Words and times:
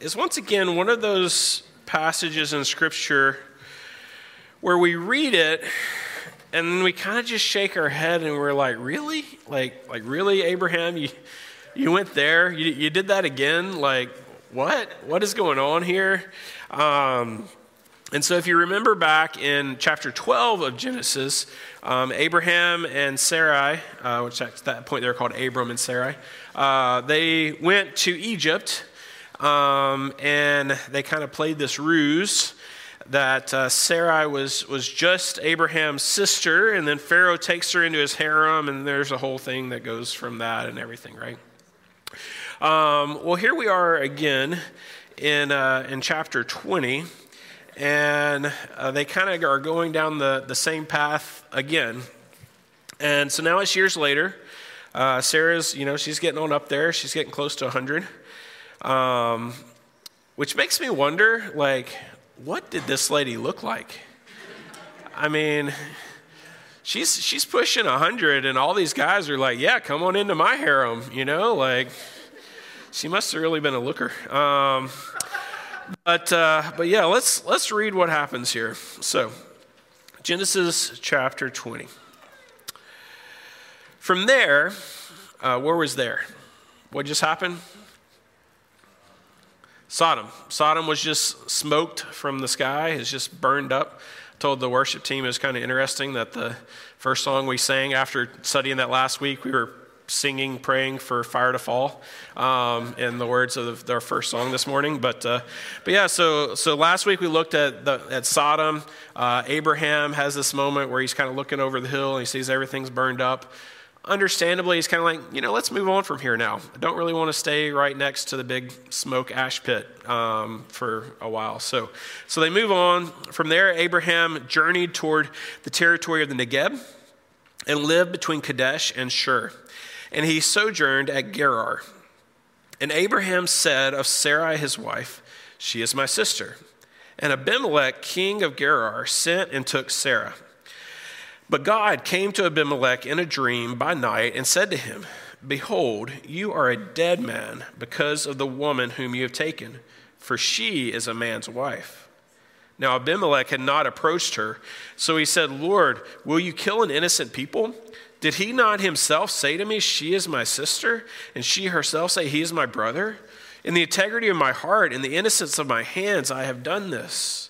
is 0.00 0.16
once 0.16 0.38
again 0.38 0.76
one 0.76 0.88
of 0.88 1.02
those 1.02 1.62
passages 1.84 2.54
in 2.54 2.64
Scripture 2.64 3.36
where 4.62 4.78
we 4.78 4.96
read 4.96 5.34
it 5.34 5.62
and 6.54 6.66
then 6.66 6.82
we 6.82 6.92
kind 6.92 7.18
of 7.18 7.26
just 7.26 7.44
shake 7.44 7.76
our 7.76 7.90
head 7.90 8.22
and 8.22 8.32
we're 8.34 8.54
like, 8.54 8.76
really? 8.78 9.24
Like, 9.46 9.88
like 9.90 10.02
really, 10.06 10.42
Abraham? 10.42 10.96
You, 10.96 11.10
you 11.74 11.92
went 11.92 12.14
there? 12.14 12.50
You, 12.50 12.72
you 12.72 12.88
did 12.88 13.08
that 13.08 13.26
again? 13.26 13.76
Like, 13.76 14.08
what? 14.52 14.90
What 15.04 15.22
is 15.22 15.34
going 15.34 15.58
on 15.58 15.82
here? 15.82 16.32
Um, 16.70 17.46
and 18.12 18.24
so, 18.24 18.36
if 18.36 18.46
you 18.46 18.56
remember 18.56 18.96
back 18.96 19.40
in 19.40 19.76
chapter 19.78 20.10
12 20.10 20.62
of 20.62 20.76
Genesis, 20.76 21.46
um, 21.82 22.10
Abraham 22.10 22.84
and 22.86 23.20
Sarai, 23.20 23.78
uh, 24.02 24.22
which 24.22 24.42
at 24.42 24.56
that 24.64 24.86
point 24.86 25.02
they're 25.02 25.14
called 25.14 25.36
Abram 25.36 25.70
and 25.70 25.78
Sarai, 25.78 26.16
uh, 26.56 27.02
they 27.02 27.52
went 27.52 27.94
to 27.96 28.18
Egypt 28.18 28.84
um, 29.40 30.12
and 30.18 30.72
they 30.90 31.02
kind 31.02 31.22
of 31.22 31.32
played 31.32 31.58
this 31.58 31.78
ruse 31.78 32.54
that 33.06 33.52
uh, 33.52 33.68
Sarai 33.68 34.26
was, 34.26 34.68
was 34.68 34.88
just 34.88 35.40
Abraham's 35.42 36.02
sister, 36.02 36.72
and 36.72 36.86
then 36.86 36.98
Pharaoh 36.98 37.36
takes 37.36 37.72
her 37.72 37.84
into 37.84 37.98
his 37.98 38.14
harem, 38.14 38.68
and 38.68 38.86
there's 38.86 39.10
a 39.10 39.18
whole 39.18 39.38
thing 39.38 39.70
that 39.70 39.82
goes 39.82 40.12
from 40.12 40.38
that 40.38 40.68
and 40.68 40.78
everything, 40.78 41.16
right? 41.16 41.38
Um, 42.60 43.24
well, 43.24 43.36
here 43.36 43.54
we 43.54 43.66
are 43.68 43.96
again 43.96 44.60
in, 45.16 45.50
uh, 45.50 45.86
in 45.88 46.02
chapter 46.02 46.44
20, 46.44 47.04
and 47.76 48.52
uh, 48.76 48.90
they 48.90 49.04
kind 49.04 49.30
of 49.30 49.48
are 49.48 49.58
going 49.58 49.92
down 49.92 50.18
the, 50.18 50.44
the 50.46 50.54
same 50.54 50.86
path 50.86 51.44
again. 51.52 52.02
And 53.00 53.32
so 53.32 53.42
now 53.42 53.58
it's 53.58 53.74
years 53.74 53.96
later. 53.96 54.36
Uh, 54.94 55.20
Sarah's, 55.20 55.74
you 55.74 55.84
know, 55.84 55.96
she's 55.96 56.18
getting 56.18 56.38
on 56.38 56.52
up 56.52 56.68
there. 56.68 56.92
She's 56.92 57.14
getting 57.14 57.32
close 57.32 57.56
to 57.56 57.64
100. 57.64 58.06
Um, 58.82 59.52
which 60.36 60.56
makes 60.56 60.80
me 60.80 60.88
wonder, 60.88 61.52
like, 61.54 61.90
what 62.44 62.70
did 62.70 62.84
this 62.84 63.10
lady 63.10 63.36
look 63.36 63.62
like? 63.62 64.00
I 65.14 65.28
mean, 65.28 65.74
she's 66.82 67.22
she's 67.22 67.44
pushing 67.44 67.84
hundred, 67.84 68.44
and 68.44 68.56
all 68.56 68.72
these 68.72 68.94
guys 68.94 69.28
are 69.28 69.36
like, 69.36 69.58
"Yeah, 69.58 69.80
come 69.80 70.02
on 70.02 70.16
into 70.16 70.34
my 70.34 70.56
harem," 70.56 71.04
you 71.12 71.24
know, 71.24 71.54
like 71.54 71.88
she 72.90 73.08
must 73.08 73.32
have 73.32 73.42
really 73.42 73.60
been 73.60 73.74
a 73.74 73.80
looker. 73.80 74.12
Um, 74.34 74.90
but 76.04 76.32
uh, 76.32 76.72
but 76.76 76.88
yeah, 76.88 77.04
let's 77.04 77.44
let's 77.44 77.70
read 77.70 77.94
what 77.94 78.08
happens 78.08 78.52
here. 78.52 78.74
So, 79.00 79.32
Genesis 80.22 80.98
chapter 81.00 81.50
twenty. 81.50 81.88
From 83.98 84.26
there, 84.26 84.72
uh, 85.42 85.60
where 85.60 85.76
was 85.76 85.96
there? 85.96 86.24
What 86.90 87.06
just 87.06 87.20
happened? 87.20 87.58
Sodom. 89.92 90.28
Sodom 90.48 90.86
was 90.86 91.02
just 91.02 91.50
smoked 91.50 92.02
from 92.02 92.38
the 92.38 92.46
sky, 92.46 92.90
it's 92.90 93.10
just 93.10 93.40
burned 93.40 93.72
up. 93.72 94.00
Told 94.38 94.60
the 94.60 94.70
worship 94.70 95.02
team 95.02 95.24
it 95.24 95.26
was 95.26 95.36
kind 95.36 95.56
of 95.56 95.64
interesting 95.64 96.12
that 96.12 96.30
the 96.32 96.54
first 96.96 97.24
song 97.24 97.48
we 97.48 97.56
sang 97.56 97.92
after 97.92 98.30
studying 98.42 98.76
that 98.76 98.88
last 98.88 99.20
week, 99.20 99.44
we 99.44 99.50
were 99.50 99.72
singing, 100.06 100.60
praying 100.60 100.98
for 100.98 101.24
fire 101.24 101.50
to 101.50 101.58
fall 101.58 102.02
um, 102.36 102.94
in 102.98 103.18
the 103.18 103.26
words 103.26 103.56
of 103.56 103.84
the, 103.84 103.94
our 103.94 104.00
first 104.00 104.30
song 104.30 104.52
this 104.52 104.64
morning. 104.64 104.98
But, 104.98 105.26
uh, 105.26 105.40
but 105.84 105.92
yeah, 105.92 106.06
so, 106.06 106.54
so 106.54 106.76
last 106.76 107.04
week 107.04 107.20
we 107.20 107.26
looked 107.26 107.54
at, 107.54 107.84
the, 107.84 108.00
at 108.12 108.26
Sodom. 108.26 108.84
Uh, 109.16 109.42
Abraham 109.48 110.12
has 110.12 110.36
this 110.36 110.54
moment 110.54 110.92
where 110.92 111.00
he's 111.00 111.14
kind 111.14 111.28
of 111.28 111.34
looking 111.34 111.58
over 111.58 111.80
the 111.80 111.88
hill 111.88 112.16
and 112.16 112.22
he 112.22 112.26
sees 112.26 112.48
everything's 112.48 112.90
burned 112.90 113.20
up 113.20 113.52
understandably, 114.10 114.76
he's 114.76 114.88
kind 114.88 114.98
of 114.98 115.04
like, 115.04 115.34
you 115.34 115.40
know, 115.40 115.52
let's 115.52 115.70
move 115.70 115.88
on 115.88 116.02
from 116.02 116.18
here 116.18 116.36
now. 116.36 116.60
I 116.74 116.78
don't 116.78 116.98
really 116.98 117.12
want 117.12 117.28
to 117.28 117.32
stay 117.32 117.70
right 117.70 117.96
next 117.96 118.26
to 118.26 118.36
the 118.36 118.42
big 118.42 118.72
smoke 118.90 119.30
ash 119.30 119.62
pit 119.62 119.86
um, 120.08 120.64
for 120.68 121.06
a 121.20 121.28
while. 121.28 121.60
So, 121.60 121.90
so 122.26 122.40
they 122.40 122.50
move 122.50 122.72
on. 122.72 123.06
From 123.32 123.48
there, 123.48 123.70
Abraham 123.72 124.44
journeyed 124.48 124.94
toward 124.94 125.30
the 125.62 125.70
territory 125.70 126.24
of 126.24 126.28
the 126.28 126.34
Negeb 126.34 126.78
and 127.66 127.78
lived 127.84 128.10
between 128.10 128.40
Kadesh 128.40 128.92
and 128.96 129.12
Shur. 129.12 129.52
And 130.10 130.26
he 130.26 130.40
sojourned 130.40 131.08
at 131.08 131.32
Gerar. 131.32 131.82
And 132.80 132.90
Abraham 132.90 133.46
said 133.46 133.94
of 133.94 134.08
Sarai 134.08 134.56
his 134.56 134.76
wife, 134.76 135.22
She 135.56 135.82
is 135.82 135.94
my 135.94 136.06
sister. 136.06 136.56
And 137.16 137.32
Abimelech, 137.32 138.02
king 138.02 138.42
of 138.42 138.56
Gerar, 138.56 139.06
sent 139.06 139.52
and 139.52 139.64
took 139.64 139.88
Sarah. 139.88 140.34
But 141.50 141.64
God 141.64 142.04
came 142.04 142.30
to 142.32 142.46
Abimelech 142.46 143.04
in 143.04 143.18
a 143.18 143.26
dream 143.26 143.74
by 143.74 143.92
night 143.92 144.36
and 144.36 144.46
said 144.46 144.70
to 144.70 144.76
him, 144.76 145.04
Behold, 145.46 146.12
you 146.24 146.52
are 146.52 146.70
a 146.70 146.76
dead 146.76 147.20
man 147.20 147.64
because 147.76 148.24
of 148.24 148.38
the 148.38 148.46
woman 148.46 148.90
whom 148.90 149.16
you 149.16 149.22
have 149.22 149.32
taken, 149.32 149.80
for 150.16 150.38
she 150.38 150.92
is 150.92 151.08
a 151.08 151.14
man's 151.14 151.48
wife. 151.48 152.08
Now 152.78 152.94
Abimelech 152.94 153.48
had 153.48 153.60
not 153.60 153.84
approached 153.84 154.36
her, 154.36 154.60
so 154.94 155.16
he 155.16 155.24
said, 155.24 155.50
Lord, 155.50 156.00
will 156.24 156.38
you 156.38 156.52
kill 156.52 156.84
an 156.84 156.90
innocent 156.90 157.32
people? 157.32 157.74
Did 158.20 158.34
he 158.34 158.52
not 158.52 158.80
himself 158.80 159.30
say 159.30 159.56
to 159.56 159.64
me, 159.64 159.80
She 159.80 160.14
is 160.14 160.28
my 160.28 160.44
sister, 160.44 161.04
and 161.34 161.44
she 161.44 161.66
herself 161.66 162.12
say, 162.12 162.28
He 162.28 162.42
is 162.42 162.52
my 162.52 162.66
brother? 162.66 163.16
In 163.64 163.74
the 163.74 163.82
integrity 163.82 164.28
of 164.28 164.36
my 164.36 164.52
heart, 164.52 164.92
in 164.92 165.02
the 165.02 165.16
innocence 165.16 165.58
of 165.58 165.66
my 165.66 165.82
hands, 165.82 166.30
I 166.30 166.44
have 166.44 166.62
done 166.62 166.90
this. 166.90 167.49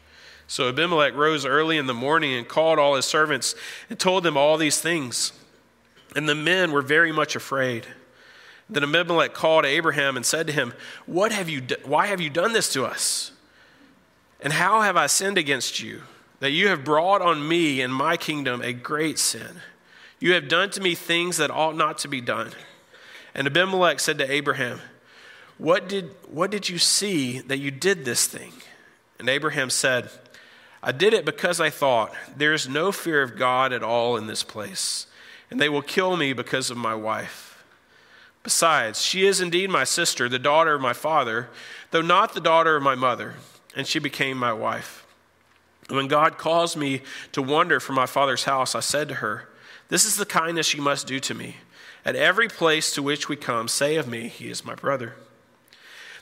So 0.51 0.67
Abimelech 0.67 1.15
rose 1.15 1.45
early 1.45 1.77
in 1.77 1.85
the 1.85 1.93
morning 1.93 2.33
and 2.33 2.45
called 2.45 2.77
all 2.77 2.95
his 2.95 3.05
servants 3.05 3.55
and 3.89 3.97
told 3.97 4.23
them 4.23 4.35
all 4.35 4.57
these 4.57 4.81
things. 4.81 5.31
And 6.13 6.27
the 6.27 6.35
men 6.35 6.73
were 6.73 6.81
very 6.81 7.13
much 7.13 7.37
afraid. 7.37 7.87
Then 8.69 8.83
Abimelech 8.83 9.33
called 9.33 9.65
Abraham 9.65 10.17
and 10.17 10.25
said 10.25 10.47
to 10.47 10.53
him, 10.53 10.73
what 11.05 11.31
have 11.31 11.47
you 11.47 11.61
do- 11.61 11.77
Why 11.85 12.07
have 12.07 12.19
you 12.19 12.29
done 12.29 12.51
this 12.51 12.73
to 12.73 12.83
us? 12.83 13.31
And 14.41 14.51
how 14.51 14.81
have 14.81 14.97
I 14.97 15.07
sinned 15.07 15.37
against 15.37 15.79
you, 15.81 16.01
that 16.41 16.51
you 16.51 16.67
have 16.67 16.83
brought 16.83 17.21
on 17.21 17.47
me 17.47 17.79
and 17.79 17.95
my 17.95 18.17
kingdom 18.17 18.61
a 18.61 18.73
great 18.73 19.19
sin? 19.19 19.61
You 20.19 20.33
have 20.33 20.49
done 20.49 20.69
to 20.71 20.81
me 20.81 20.95
things 20.95 21.37
that 21.37 21.49
ought 21.49 21.77
not 21.77 21.97
to 21.99 22.09
be 22.09 22.19
done. 22.19 22.51
And 23.33 23.47
Abimelech 23.47 24.01
said 24.01 24.17
to 24.17 24.29
Abraham, 24.29 24.81
What 25.57 25.87
did, 25.87 26.13
what 26.29 26.51
did 26.51 26.67
you 26.67 26.77
see 26.77 27.39
that 27.39 27.59
you 27.59 27.71
did 27.71 28.03
this 28.03 28.27
thing? 28.27 28.51
And 29.17 29.29
Abraham 29.29 29.69
said, 29.69 30.09
I 30.83 30.91
did 30.91 31.13
it 31.13 31.25
because 31.25 31.59
I 31.59 31.69
thought, 31.69 32.13
there 32.35 32.53
is 32.53 32.67
no 32.67 32.91
fear 32.91 33.21
of 33.21 33.37
God 33.37 33.71
at 33.71 33.83
all 33.83 34.17
in 34.17 34.27
this 34.27 34.43
place, 34.43 35.05
and 35.49 35.59
they 35.59 35.69
will 35.69 35.81
kill 35.81 36.17
me 36.17 36.33
because 36.33 36.71
of 36.71 36.77
my 36.77 36.95
wife. 36.95 37.63
Besides, 38.43 39.01
she 39.01 39.27
is 39.27 39.39
indeed 39.39 39.69
my 39.69 39.83
sister, 39.83 40.27
the 40.27 40.39
daughter 40.39 40.73
of 40.73 40.81
my 40.81 40.93
father, 40.93 41.49
though 41.91 42.01
not 42.01 42.33
the 42.33 42.41
daughter 42.41 42.75
of 42.75 42.81
my 42.81 42.95
mother, 42.95 43.35
and 43.75 43.85
she 43.85 43.99
became 43.99 44.37
my 44.37 44.53
wife. 44.53 45.05
when 45.89 46.07
God 46.07 46.37
caused 46.37 46.77
me 46.77 47.01
to 47.33 47.41
wander 47.41 47.79
from 47.79 47.95
my 47.95 48.05
father's 48.05 48.45
house, 48.45 48.75
I 48.75 48.79
said 48.79 49.09
to 49.09 49.15
her, 49.15 49.49
This 49.89 50.05
is 50.05 50.15
the 50.15 50.25
kindness 50.25 50.73
you 50.73 50.81
must 50.81 51.05
do 51.05 51.19
to 51.19 51.33
me. 51.33 51.57
At 52.05 52.15
every 52.15 52.47
place 52.47 52.93
to 52.93 53.03
which 53.03 53.27
we 53.27 53.35
come, 53.35 53.67
say 53.67 53.97
of 53.97 54.07
me, 54.07 54.29
He 54.29 54.49
is 54.49 54.65
my 54.65 54.73
brother. 54.73 55.15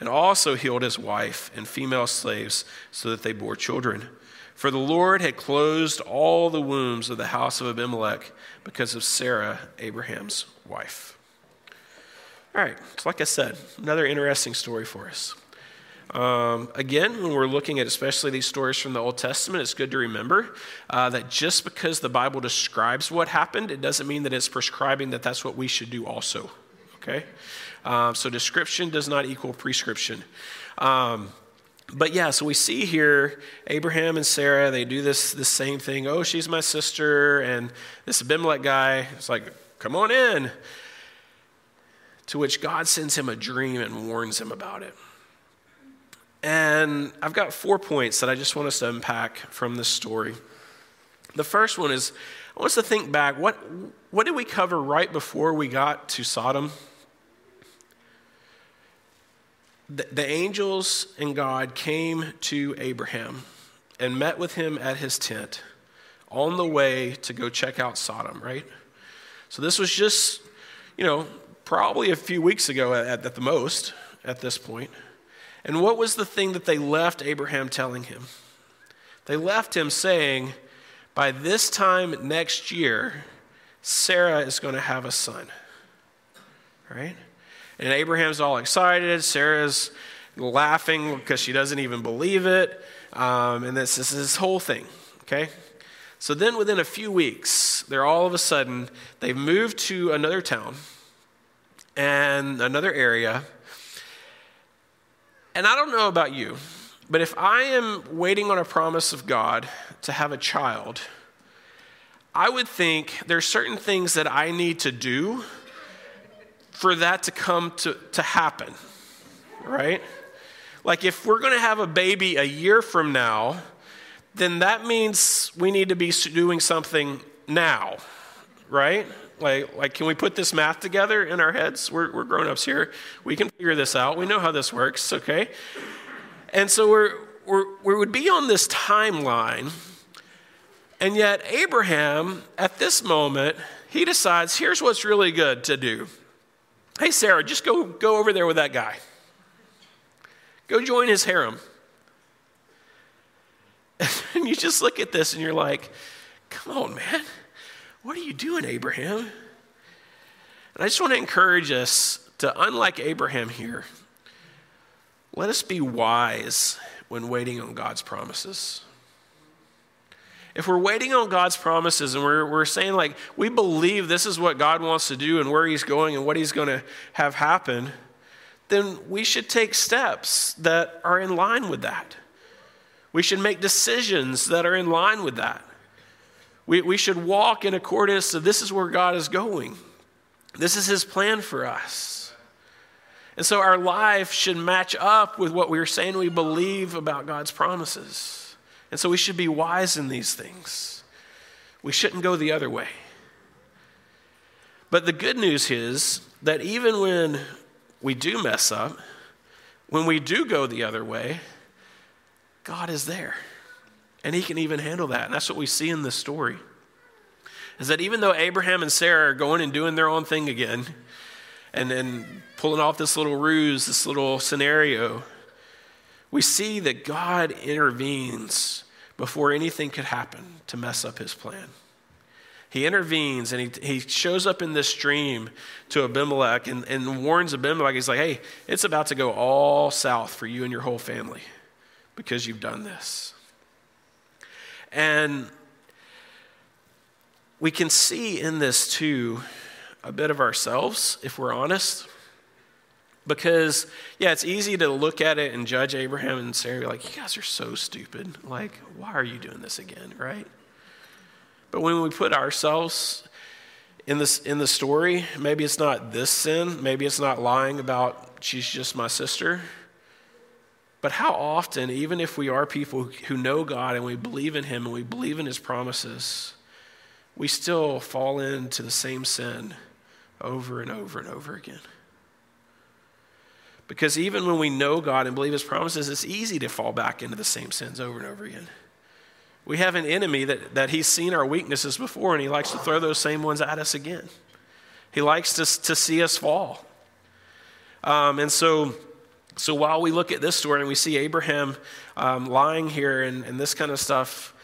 and 0.00 0.08
also 0.08 0.54
healed 0.54 0.82
his 0.82 0.98
wife 0.98 1.50
and 1.56 1.66
female 1.66 2.06
slaves 2.06 2.64
so 2.90 3.10
that 3.10 3.22
they 3.22 3.32
bore 3.32 3.56
children. 3.56 4.08
For 4.54 4.70
the 4.70 4.78
Lord 4.78 5.20
had 5.22 5.36
closed 5.36 6.00
all 6.00 6.50
the 6.50 6.60
wombs 6.60 7.10
of 7.10 7.16
the 7.16 7.28
house 7.28 7.60
of 7.60 7.68
Abimelech 7.68 8.32
because 8.64 8.94
of 8.94 9.04
Sarah, 9.04 9.60
Abraham's 9.78 10.46
wife. 10.66 11.16
All 12.54 12.62
right, 12.62 12.76
so 12.96 13.08
like 13.08 13.20
I 13.20 13.24
said, 13.24 13.56
another 13.76 14.04
interesting 14.04 14.54
story 14.54 14.84
for 14.84 15.08
us. 15.08 15.34
Um, 16.10 16.70
again, 16.74 17.22
when 17.22 17.34
we're 17.34 17.46
looking 17.46 17.78
at 17.78 17.86
especially 17.86 18.30
these 18.30 18.46
stories 18.46 18.78
from 18.78 18.94
the 18.94 19.00
Old 19.00 19.18
Testament, 19.18 19.62
it's 19.62 19.74
good 19.74 19.90
to 19.90 19.98
remember 19.98 20.54
uh, 20.88 21.10
that 21.10 21.28
just 21.28 21.64
because 21.64 22.00
the 22.00 22.08
Bible 22.08 22.40
describes 22.40 23.10
what 23.10 23.28
happened, 23.28 23.70
it 23.70 23.80
doesn't 23.80 24.06
mean 24.06 24.22
that 24.22 24.32
it's 24.32 24.48
prescribing 24.48 25.10
that 25.10 25.22
that's 25.22 25.44
what 25.44 25.54
we 25.54 25.68
should 25.68 25.90
do 25.90 26.06
also. 26.06 26.50
Okay? 27.08 27.24
Um, 27.84 28.14
so 28.14 28.28
description 28.28 28.90
does 28.90 29.08
not 29.08 29.24
equal 29.24 29.54
prescription. 29.54 30.22
Um, 30.76 31.32
but 31.90 32.12
yeah, 32.12 32.30
so 32.30 32.44
we 32.44 32.52
see 32.52 32.84
here 32.84 33.40
Abraham 33.66 34.16
and 34.16 34.26
Sarah, 34.26 34.70
they 34.70 34.84
do 34.84 35.00
this, 35.00 35.32
this 35.32 35.48
same 35.48 35.78
thing. 35.78 36.06
Oh, 36.06 36.22
she's 36.22 36.48
my 36.48 36.60
sister. 36.60 37.40
And 37.40 37.72
this 38.04 38.20
Abimelech 38.20 38.62
guy 38.62 39.06
is 39.18 39.28
like, 39.28 39.54
come 39.78 39.96
on 39.96 40.10
in. 40.10 40.50
To 42.26 42.38
which 42.38 42.60
God 42.60 42.86
sends 42.86 43.16
him 43.16 43.30
a 43.30 43.36
dream 43.36 43.80
and 43.80 44.06
warns 44.06 44.38
him 44.38 44.52
about 44.52 44.82
it. 44.82 44.94
And 46.42 47.12
I've 47.22 47.32
got 47.32 47.54
four 47.54 47.78
points 47.78 48.20
that 48.20 48.28
I 48.28 48.34
just 48.34 48.54
want 48.54 48.68
us 48.68 48.80
to 48.80 48.90
unpack 48.90 49.38
from 49.38 49.76
this 49.76 49.88
story. 49.88 50.34
The 51.34 51.44
first 51.44 51.78
one 51.78 51.90
is 51.90 52.12
I 52.54 52.60
want 52.60 52.66
us 52.66 52.74
to 52.74 52.82
think 52.82 53.10
back 53.10 53.38
what, 53.38 53.56
what 54.10 54.26
did 54.26 54.34
we 54.34 54.44
cover 54.44 54.80
right 54.80 55.10
before 55.10 55.54
we 55.54 55.68
got 55.68 56.10
to 56.10 56.22
Sodom? 56.22 56.70
The, 59.88 60.06
the 60.12 60.26
angels 60.26 61.06
and 61.18 61.34
God 61.34 61.74
came 61.74 62.32
to 62.42 62.74
Abraham 62.78 63.44
and 63.98 64.18
met 64.18 64.38
with 64.38 64.54
him 64.54 64.78
at 64.78 64.98
his 64.98 65.18
tent 65.18 65.62
on 66.30 66.56
the 66.56 66.66
way 66.66 67.12
to 67.12 67.32
go 67.32 67.48
check 67.48 67.78
out 67.78 67.96
Sodom, 67.96 68.40
right? 68.42 68.66
So 69.48 69.62
this 69.62 69.78
was 69.78 69.90
just, 69.90 70.42
you 70.96 71.04
know, 71.04 71.26
probably 71.64 72.10
a 72.10 72.16
few 72.16 72.42
weeks 72.42 72.68
ago 72.68 72.94
at, 72.94 73.24
at 73.24 73.34
the 73.34 73.40
most 73.40 73.94
at 74.24 74.40
this 74.40 74.58
point. 74.58 74.90
And 75.64 75.80
what 75.82 75.96
was 75.98 76.14
the 76.14 76.24
thing 76.24 76.52
that 76.52 76.64
they 76.64 76.78
left 76.78 77.22
Abraham 77.22 77.68
telling 77.68 78.04
him? 78.04 78.24
They 79.24 79.36
left 79.36 79.76
him 79.76 79.90
saying, 79.90 80.52
by 81.14 81.32
this 81.32 81.68
time 81.68 82.14
next 82.26 82.70
year, 82.70 83.24
Sarah 83.82 84.40
is 84.40 84.60
going 84.60 84.74
to 84.74 84.80
have 84.80 85.04
a 85.04 85.10
son. 85.10 85.48
Right? 86.88 87.16
And 87.78 87.92
Abraham's 87.92 88.40
all 88.40 88.56
excited. 88.56 89.22
Sarah's 89.22 89.90
laughing 90.36 91.16
because 91.16 91.40
she 91.40 91.52
doesn't 91.52 91.78
even 91.78 92.02
believe 92.02 92.46
it. 92.46 92.84
Um, 93.12 93.64
and 93.64 93.76
this 93.76 93.98
is 93.98 94.10
this 94.10 94.36
whole 94.36 94.60
thing. 94.60 94.84
Okay? 95.22 95.48
So 96.18 96.34
then 96.34 96.56
within 96.56 96.78
a 96.78 96.84
few 96.84 97.12
weeks, 97.12 97.84
they're 97.88 98.04
all 98.04 98.26
of 98.26 98.34
a 98.34 98.38
sudden, 98.38 98.90
they've 99.20 99.36
moved 99.36 99.78
to 99.78 100.12
another 100.12 100.42
town 100.42 100.74
and 101.96 102.60
another 102.60 102.92
area 102.92 103.44
and 105.58 105.66
I 105.66 105.74
don't 105.74 105.90
know 105.90 106.06
about 106.06 106.32
you, 106.32 106.56
but 107.10 107.20
if 107.20 107.36
I 107.36 107.62
am 107.62 108.04
waiting 108.16 108.48
on 108.48 108.58
a 108.58 108.64
promise 108.64 109.12
of 109.12 109.26
God 109.26 109.68
to 110.02 110.12
have 110.12 110.30
a 110.30 110.36
child, 110.36 111.00
I 112.32 112.48
would 112.48 112.68
think 112.68 113.22
there's 113.26 113.44
certain 113.44 113.76
things 113.76 114.14
that 114.14 114.30
I 114.30 114.52
need 114.52 114.78
to 114.78 114.92
do 114.92 115.42
for 116.78 116.94
that 116.94 117.24
to 117.24 117.32
come 117.32 117.72
to, 117.72 117.96
to 118.12 118.22
happen, 118.22 118.72
right? 119.64 120.00
Like 120.84 121.02
if 121.02 121.26
we're 121.26 121.40
going 121.40 121.54
to 121.54 121.58
have 121.58 121.80
a 121.80 121.88
baby 121.88 122.36
a 122.36 122.44
year 122.44 122.82
from 122.82 123.10
now, 123.10 123.60
then 124.36 124.60
that 124.60 124.86
means 124.86 125.50
we 125.56 125.72
need 125.72 125.88
to 125.88 125.96
be 125.96 126.12
doing 126.12 126.60
something 126.60 127.20
now, 127.48 127.96
right? 128.70 129.08
Like, 129.40 129.76
like, 129.76 129.94
can 129.94 130.06
we 130.06 130.14
put 130.14 130.36
this 130.36 130.54
math 130.54 130.78
together 130.78 131.24
in 131.24 131.40
our 131.40 131.50
heads? 131.50 131.90
We're, 131.90 132.12
we're 132.12 132.22
grown 132.22 132.46
ups 132.46 132.64
here. 132.64 132.92
We 133.24 133.34
can 133.34 133.48
figure 133.50 133.74
this 133.74 133.96
out. 133.96 134.16
We 134.16 134.26
know 134.26 134.38
how 134.38 134.52
this 134.52 134.72
works, 134.72 135.12
okay? 135.12 135.48
And 136.52 136.70
so 136.70 136.88
we're, 136.88 137.12
we're, 137.44 137.64
we 137.82 137.96
would 137.96 138.12
be 138.12 138.28
on 138.28 138.46
this 138.46 138.68
timeline. 138.68 139.72
And 141.00 141.16
yet, 141.16 141.42
Abraham, 141.50 142.44
at 142.56 142.78
this 142.78 143.02
moment, 143.02 143.56
he 143.88 144.04
decides 144.04 144.58
here's 144.58 144.80
what's 144.80 145.04
really 145.04 145.32
good 145.32 145.64
to 145.64 145.76
do. 145.76 146.06
Hey, 146.98 147.10
Sarah, 147.12 147.44
just 147.44 147.64
go, 147.64 147.84
go 147.84 148.18
over 148.18 148.32
there 148.32 148.46
with 148.46 148.56
that 148.56 148.72
guy. 148.72 148.96
Go 150.66 150.80
join 150.82 151.08
his 151.08 151.24
harem. 151.24 151.58
And 154.34 154.46
you 154.46 154.54
just 154.54 154.82
look 154.82 155.00
at 155.00 155.10
this 155.10 155.32
and 155.32 155.42
you're 155.42 155.54
like, 155.54 155.90
come 156.50 156.76
on, 156.76 156.94
man. 156.94 157.22
What 158.02 158.16
are 158.16 158.20
you 158.20 158.32
doing, 158.32 158.64
Abraham? 158.64 159.18
And 159.18 159.30
I 160.78 160.84
just 160.84 161.00
want 161.00 161.12
to 161.12 161.18
encourage 161.18 161.72
us 161.72 162.28
to, 162.38 162.60
unlike 162.60 163.00
Abraham 163.00 163.48
here, 163.48 163.84
let 165.34 165.50
us 165.50 165.62
be 165.62 165.80
wise 165.80 166.78
when 167.08 167.28
waiting 167.28 167.60
on 167.60 167.74
God's 167.74 168.02
promises. 168.02 168.82
If 170.58 170.66
we're 170.66 170.76
waiting 170.76 171.14
on 171.14 171.28
God's 171.28 171.56
promises 171.56 172.16
and 172.16 172.24
we're, 172.24 172.44
we're 172.44 172.64
saying, 172.64 172.94
like, 172.94 173.16
we 173.36 173.48
believe 173.48 174.08
this 174.08 174.26
is 174.26 174.40
what 174.40 174.58
God 174.58 174.82
wants 174.82 175.06
to 175.06 175.16
do 175.16 175.40
and 175.40 175.52
where 175.52 175.64
He's 175.64 175.84
going 175.84 176.16
and 176.16 176.26
what 176.26 176.36
He's 176.36 176.50
going 176.50 176.66
to 176.66 176.82
have 177.12 177.36
happen, 177.36 177.92
then 178.66 178.98
we 179.08 179.22
should 179.22 179.48
take 179.48 179.72
steps 179.72 180.54
that 180.54 181.00
are 181.04 181.20
in 181.20 181.36
line 181.36 181.68
with 181.68 181.82
that. 181.82 182.16
We 183.12 183.22
should 183.22 183.38
make 183.38 183.60
decisions 183.60 184.46
that 184.46 184.66
are 184.66 184.74
in 184.74 184.90
line 184.90 185.22
with 185.22 185.36
that. 185.36 185.64
We, 186.66 186.82
we 186.82 186.96
should 186.96 187.24
walk 187.24 187.64
in 187.64 187.72
accordance 187.72 188.32
to 188.32 188.40
this 188.40 188.60
is 188.60 188.72
where 188.72 188.88
God 188.88 189.14
is 189.14 189.28
going. 189.28 189.76
This 190.58 190.74
is 190.74 190.86
his 190.86 191.04
plan 191.04 191.40
for 191.40 191.66
us. 191.66 192.32
And 193.36 193.46
so 193.46 193.60
our 193.60 193.78
life 193.78 194.32
should 194.32 194.56
match 194.56 194.96
up 194.98 195.38
with 195.38 195.52
what 195.52 195.70
we 195.70 195.78
are 195.78 195.86
saying 195.86 196.18
we 196.18 196.28
believe 196.28 196.96
about 196.96 197.26
God's 197.26 197.52
promises. 197.52 198.47
And 198.90 198.98
so 198.98 199.08
we 199.08 199.16
should 199.16 199.36
be 199.36 199.48
wise 199.48 199.96
in 199.96 200.08
these 200.08 200.34
things. 200.34 201.02
We 201.82 201.92
shouldn't 201.92 202.22
go 202.22 202.36
the 202.36 202.52
other 202.52 202.70
way. 202.70 202.88
But 204.90 205.06
the 205.06 205.12
good 205.12 205.36
news 205.36 205.70
is 205.70 206.22
that 206.42 206.62
even 206.62 207.00
when 207.00 207.40
we 208.00 208.14
do 208.14 208.42
mess 208.42 208.72
up, 208.72 208.96
when 209.88 210.06
we 210.06 210.20
do 210.20 210.44
go 210.46 210.66
the 210.66 210.84
other 210.84 211.04
way, 211.04 211.40
God 212.64 212.90
is 212.90 213.06
there. 213.06 213.34
And 214.24 214.34
he 214.34 214.42
can 214.42 214.58
even 214.58 214.80
handle 214.80 215.06
that. 215.08 215.26
And 215.26 215.34
that's 215.34 215.48
what 215.48 215.58
we 215.58 215.66
see 215.66 215.90
in 215.90 216.02
this 216.02 216.14
story. 216.14 216.56
Is 217.78 217.88
that 217.88 218.00
even 218.00 218.20
though 218.20 218.34
Abraham 218.34 218.82
and 218.82 218.90
Sarah 218.90 219.30
are 219.30 219.34
going 219.34 219.60
and 219.60 219.72
doing 219.72 219.94
their 219.94 220.08
own 220.08 220.24
thing 220.24 220.48
again, 220.48 220.86
and 221.72 221.90
then 221.90 222.42
pulling 222.56 222.80
off 222.80 222.98
this 222.98 223.16
little 223.16 223.36
ruse, 223.36 223.86
this 223.86 224.06
little 224.06 224.38
scenario, 224.38 225.22
we 226.30 226.42
see 226.42 226.80
that 226.80 227.04
God 227.04 227.52
intervenes 227.52 228.84
before 229.16 229.52
anything 229.52 229.90
could 229.90 230.04
happen 230.04 230.60
to 230.66 230.76
mess 230.76 231.04
up 231.04 231.18
his 231.18 231.34
plan. 231.34 231.68
He 232.70 232.84
intervenes 232.84 233.52
and 233.52 233.74
he, 233.76 233.86
he 233.86 234.00
shows 234.00 234.46
up 234.46 234.60
in 234.60 234.74
this 234.74 234.92
dream 234.92 235.48
to 235.88 236.04
Abimelech 236.04 236.66
and, 236.66 236.84
and 236.84 237.24
warns 237.24 237.54
Abimelech. 237.54 237.94
He's 237.94 238.08
like, 238.08 238.18
hey, 238.18 238.40
it's 238.66 238.84
about 238.84 239.06
to 239.06 239.14
go 239.14 239.32
all 239.32 239.90
south 239.90 240.34
for 240.34 240.46
you 240.46 240.64
and 240.64 240.72
your 240.72 240.82
whole 240.82 240.98
family 240.98 241.40
because 242.14 242.46
you've 242.46 242.60
done 242.60 242.84
this. 242.84 243.32
And 244.92 245.48
we 247.58 247.70
can 247.70 247.90
see 247.90 248.40
in 248.40 248.58
this 248.58 248.92
too 248.92 249.40
a 250.04 250.12
bit 250.12 250.30
of 250.30 250.38
ourselves, 250.38 251.18
if 251.22 251.38
we're 251.38 251.52
honest. 251.52 252.06
Because, 253.28 253.86
yeah, 254.18 254.32
it's 254.32 254.44
easy 254.44 254.76
to 254.78 254.88
look 254.88 255.20
at 255.20 255.38
it 255.38 255.54
and 255.54 255.66
judge 255.66 255.94
Abraham 255.94 256.38
and 256.38 256.56
Sarah, 256.56 256.88
like, 256.88 257.04
you 257.04 257.20
guys 257.20 257.36
are 257.36 257.42
so 257.42 257.76
stupid. 257.76 258.42
Like, 258.42 258.72
why 258.96 259.12
are 259.12 259.22
you 259.22 259.38
doing 259.38 259.60
this 259.60 259.78
again, 259.78 260.14
right? 260.18 260.46
But 261.70 261.82
when 261.82 262.00
we 262.02 262.08
put 262.08 262.32
ourselves 262.32 263.28
in, 264.06 264.18
this, 264.18 264.38
in 264.40 264.58
the 264.58 264.66
story, 264.66 265.26
maybe 265.38 265.62
it's 265.62 265.78
not 265.78 266.12
this 266.12 266.30
sin, 266.30 266.82
maybe 266.82 267.04
it's 267.04 267.20
not 267.20 267.40
lying 267.40 267.78
about 267.78 268.38
she's 268.40 268.66
just 268.66 268.96
my 268.96 269.06
sister, 269.06 269.60
but 271.00 271.12
how 271.12 271.32
often, 271.32 271.90
even 271.90 272.18
if 272.18 272.36
we 272.36 272.48
are 272.48 272.66
people 272.66 273.04
who 273.04 273.36
know 273.36 273.62
God 273.62 273.94
and 273.94 274.04
we 274.04 274.16
believe 274.16 274.56
in 274.56 274.64
Him 274.64 274.84
and 274.84 274.92
we 274.92 275.02
believe 275.02 275.38
in 275.38 275.46
His 275.46 275.58
promises, 275.58 276.54
we 277.36 277.46
still 277.46 278.00
fall 278.00 278.40
into 278.40 278.82
the 278.82 278.90
same 278.90 279.24
sin 279.24 279.74
over 280.40 280.80
and 280.80 280.90
over 280.90 281.20
and 281.20 281.28
over 281.28 281.54
again? 281.54 281.80
Because 283.88 284.18
even 284.18 284.46
when 284.46 284.58
we 284.58 284.68
know 284.70 285.00
God 285.00 285.26
and 285.26 285.34
believe 285.34 285.52
his 285.52 285.64
promises, 285.64 286.08
it's 286.10 286.24
easy 286.24 286.58
to 286.58 286.68
fall 286.68 286.92
back 286.92 287.22
into 287.22 287.34
the 287.34 287.44
same 287.44 287.70
sins 287.70 287.98
over 287.98 288.18
and 288.18 288.28
over 288.28 288.44
again. 288.44 288.68
We 289.64 289.78
have 289.78 289.94
an 289.94 290.06
enemy 290.06 290.44
that, 290.44 290.74
that 290.74 290.90
he's 290.90 291.06
seen 291.06 291.34
our 291.34 291.44
weaknesses 291.44 291.96
before 291.96 292.34
and 292.34 292.42
he 292.42 292.48
likes 292.48 292.70
to 292.72 292.78
throw 292.78 293.00
those 293.00 293.18
same 293.18 293.42
ones 293.42 293.60
at 293.60 293.78
us 293.78 293.94
again. 293.94 294.28
He 295.12 295.22
likes 295.22 295.54
to, 295.54 295.64
to 295.82 295.96
see 295.96 296.22
us 296.22 296.36
fall. 296.36 296.84
Um, 298.04 298.38
and 298.38 298.52
so, 298.52 298.94
so 299.56 299.74
while 299.74 300.00
we 300.02 300.10
look 300.10 300.32
at 300.32 300.42
this 300.42 300.54
story 300.54 300.80
and 300.80 300.88
we 300.88 300.94
see 300.94 301.16
Abraham 301.16 301.76
um, 302.16 302.46
lying 302.46 302.88
here 302.90 303.22
and, 303.22 303.44
and 303.44 303.58
this 303.58 303.74
kind 303.74 303.90
of 303.90 303.98
stuff, 303.98 304.54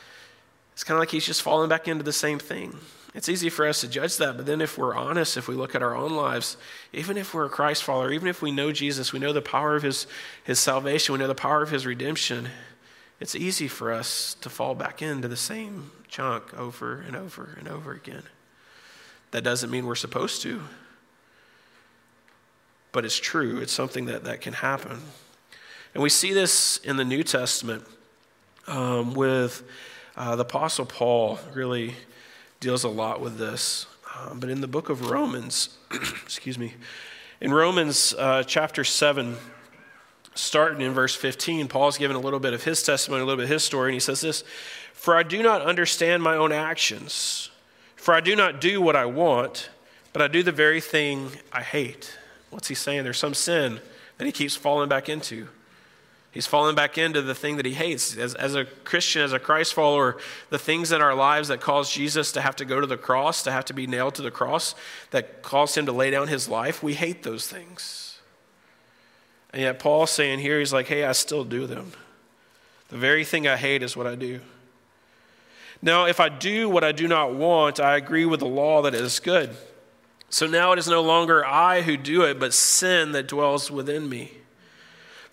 it's 0.75 0.85
kind 0.85 0.97
of 0.97 1.01
like 1.01 1.11
he's 1.11 1.27
just 1.27 1.43
falling 1.43 1.69
back 1.69 1.89
into 1.89 2.05
the 2.05 2.13
same 2.13 2.39
thing. 2.39 2.79
It's 3.15 3.29
easy 3.29 3.49
for 3.49 3.67
us 3.67 3.81
to 3.83 3.89
judge 3.89 4.17
that, 4.17 4.37
but 4.37 4.45
then 4.45 4.61
if 4.61 4.77
we're 4.77 4.95
honest, 4.95 5.37
if 5.37 5.47
we 5.47 5.55
look 5.55 5.77
at 5.77 5.83
our 5.83 5.95
own 5.95 6.17
lives, 6.17 6.57
even 6.93 7.17
if 7.17 7.33
we're 7.33 7.45
a 7.45 7.51
Christ 7.51 7.85
follower, 7.85 8.11
even 8.11 8.27
if 8.27 8.43
we 8.43 8.51
know 8.51 8.73
Jesus, 8.73 9.13
we 9.13 9.21
know 9.21 9.33
the 9.33 9.41
power 9.41 9.77
of 9.77 9.85
his, 9.85 10.09
his 10.43 10.59
salvation, 10.59 11.13
we 11.13 11.21
know 11.21 11.29
the 11.29 11.35
power 11.35 11.63
of 11.63 11.71
his 11.71 11.87
redemption, 11.87 12.49
it's 13.21 13.37
easy 13.37 13.69
for 13.69 13.93
us 13.93 14.35
to 14.41 14.51
fall 14.51 14.75
back 14.75 15.01
into 15.01 15.29
the 15.29 15.37
same 15.37 15.93
chunk 16.09 16.53
over 16.59 17.01
and 17.01 17.15
over 17.15 17.55
and 17.57 17.69
over 17.69 17.93
again. 17.93 18.25
That 19.31 19.45
doesn't 19.45 19.71
mean 19.71 19.87
we're 19.87 19.95
supposed 19.95 20.43
to, 20.43 20.61
but 22.91 23.05
it's 23.05 23.19
true. 23.19 23.59
It's 23.59 23.73
something 23.73 24.07
that, 24.07 24.25
that 24.25 24.41
can 24.41 24.55
happen. 24.55 24.99
And 25.95 26.03
we 26.03 26.09
see 26.09 26.33
this 26.33 26.79
in 26.79 26.97
the 26.97 27.05
New 27.05 27.23
Testament 27.23 27.85
um, 28.67 29.15
with 29.15 29.63
uh, 30.17 30.35
the 30.35 30.43
Apostle 30.43 30.87
Paul, 30.87 31.39
really 31.53 31.95
deals 32.65 32.83
a 32.83 32.89
lot 32.89 33.21
with 33.21 33.37
this. 33.37 33.87
Um, 34.17 34.41
but 34.41 34.49
in 34.49 34.63
the 34.63 34.67
book 34.67 34.89
of 34.89 35.11
Romans, 35.11 35.77
excuse 36.25 36.59
me, 36.59 36.73
in 37.43 37.53
Romans 37.53 38.15
uh, 38.19 38.43
chapter 38.43 38.85
7, 38.85 39.37
starting 40.35 40.81
in 40.81 40.93
verse 40.93 41.15
15, 41.15 41.69
Paul's 41.69 41.99
given 41.99 42.17
a 42.17 42.19
little 42.19 42.41
bit 42.41 42.55
of 42.55 42.65
his 42.65 42.83
testimony, 42.83 43.21
a 43.21 43.27
little 43.27 43.37
bit 43.37 43.45
of 43.45 43.51
his 43.51 43.63
story, 43.63 43.91
and 43.91 43.95
he 43.95 44.01
says 44.01 44.23
this 44.23 44.45
For 44.95 45.15
I 45.15 45.25
do 45.25 45.43
not 45.43 45.61
understand 45.61 46.23
my 46.23 46.37
own 46.37 46.53
actions, 46.53 47.51
for 47.97 48.15
I 48.15 48.23
do 48.23 48.35
not 48.35 48.63
do 48.63 48.81
what 48.81 48.97
I 48.97 49.05
want, 49.05 49.69
but 50.15 50.23
I 50.23 50.29
do 50.29 50.43
the 50.43 50.51
very 50.51 50.81
thing 50.81 51.33
I 51.53 51.61
hate. 51.61 52.17
What's 52.49 52.69
he 52.69 52.75
saying? 52.75 53.05
There's 53.05 53.19
some 53.19 53.35
sin 53.35 53.79
that 54.17 54.25
he 54.25 54.33
keeps 54.33 54.57
falling 54.57 54.89
back 54.89 55.11
into. 55.11 55.49
He's 56.35 56.49
fallen 56.49 56.75
back 56.75 56.99
into 56.99 57.23
the 57.23 57.35
thing 57.35 57.59
that 57.59 57.65
he 57.65 57.75
hates. 57.75 58.17
As, 58.17 58.35
as 58.35 58.57
a 58.57 58.65
Christian, 58.65 59.23
as 59.23 59.33
a 59.33 59.39
Christ 59.39 59.73
follower, 59.73 60.19
the 60.51 60.59
things 60.59 60.91
in 60.91 61.01
our 61.01 61.15
lives 61.15 61.47
that 61.47 61.61
cause 61.61 61.93
Jesus 61.93 62.33
to 62.33 62.41
have 62.41 62.57
to 62.57 62.65
go 62.65 62.81
to 62.81 62.89
the 62.89 62.97
cross, 62.97 63.45
to 63.45 63.53
have 63.53 63.65
to 63.67 63.73
be 63.73 63.87
nailed 63.87 64.17
to 64.17 64.23
the 64.23 64.33
cross, 64.33 64.75
that 65.13 65.43
cause 65.43 65.77
him 65.77 65.87
to 65.87 65.93
lay 65.93 66.11
down 66.11 66.27
his 66.27 66.49
life, 66.49 66.83
we 66.83 66.95
hate 66.95 67.23
those 67.23 67.47
things. 67.47 68.19
And 69.53 69.63
yet, 69.63 69.79
Paul's 69.79 70.11
saying 70.11 70.41
here, 70.41 70.59
he's 70.59 70.73
like, 70.73 70.89
hey, 70.89 71.05
I 71.05 71.13
still 71.13 71.45
do 71.45 71.69
them. 71.69 71.93
The 72.89 72.97
very 72.97 73.25
thing 73.25 73.47
I 73.47 73.57
hate 73.57 73.85
is 73.85 73.97
what 73.97 74.09
I 74.09 74.17
do. 74.17 74.41
Now, 75.81 76.07
if 76.07 76.19
I 76.19 76.29
do 76.29 76.69
what 76.69 76.83
I 76.83 76.91
do 76.91 77.07
not 77.07 77.33
want, 77.33 77.79
I 77.79 77.97
agree 77.97 78.27
with 78.27 78.41
the 78.41 78.47
law 78.47 78.83
that 78.83 78.95
it 78.95 79.01
is 79.01 79.21
good. 79.21 79.57
So 80.31 80.49
now 80.49 80.73
it 80.73 80.81
is 80.81 80.89
no 80.89 81.01
longer 81.01 81.47
I 81.47 81.83
who 81.83 81.97
do 81.97 82.23
it, 82.23 82.41
but 82.41 82.53
sin 82.53 83.13
that 83.13 83.29
dwells 83.29 83.71
within 83.71 84.09
me. 84.09 84.33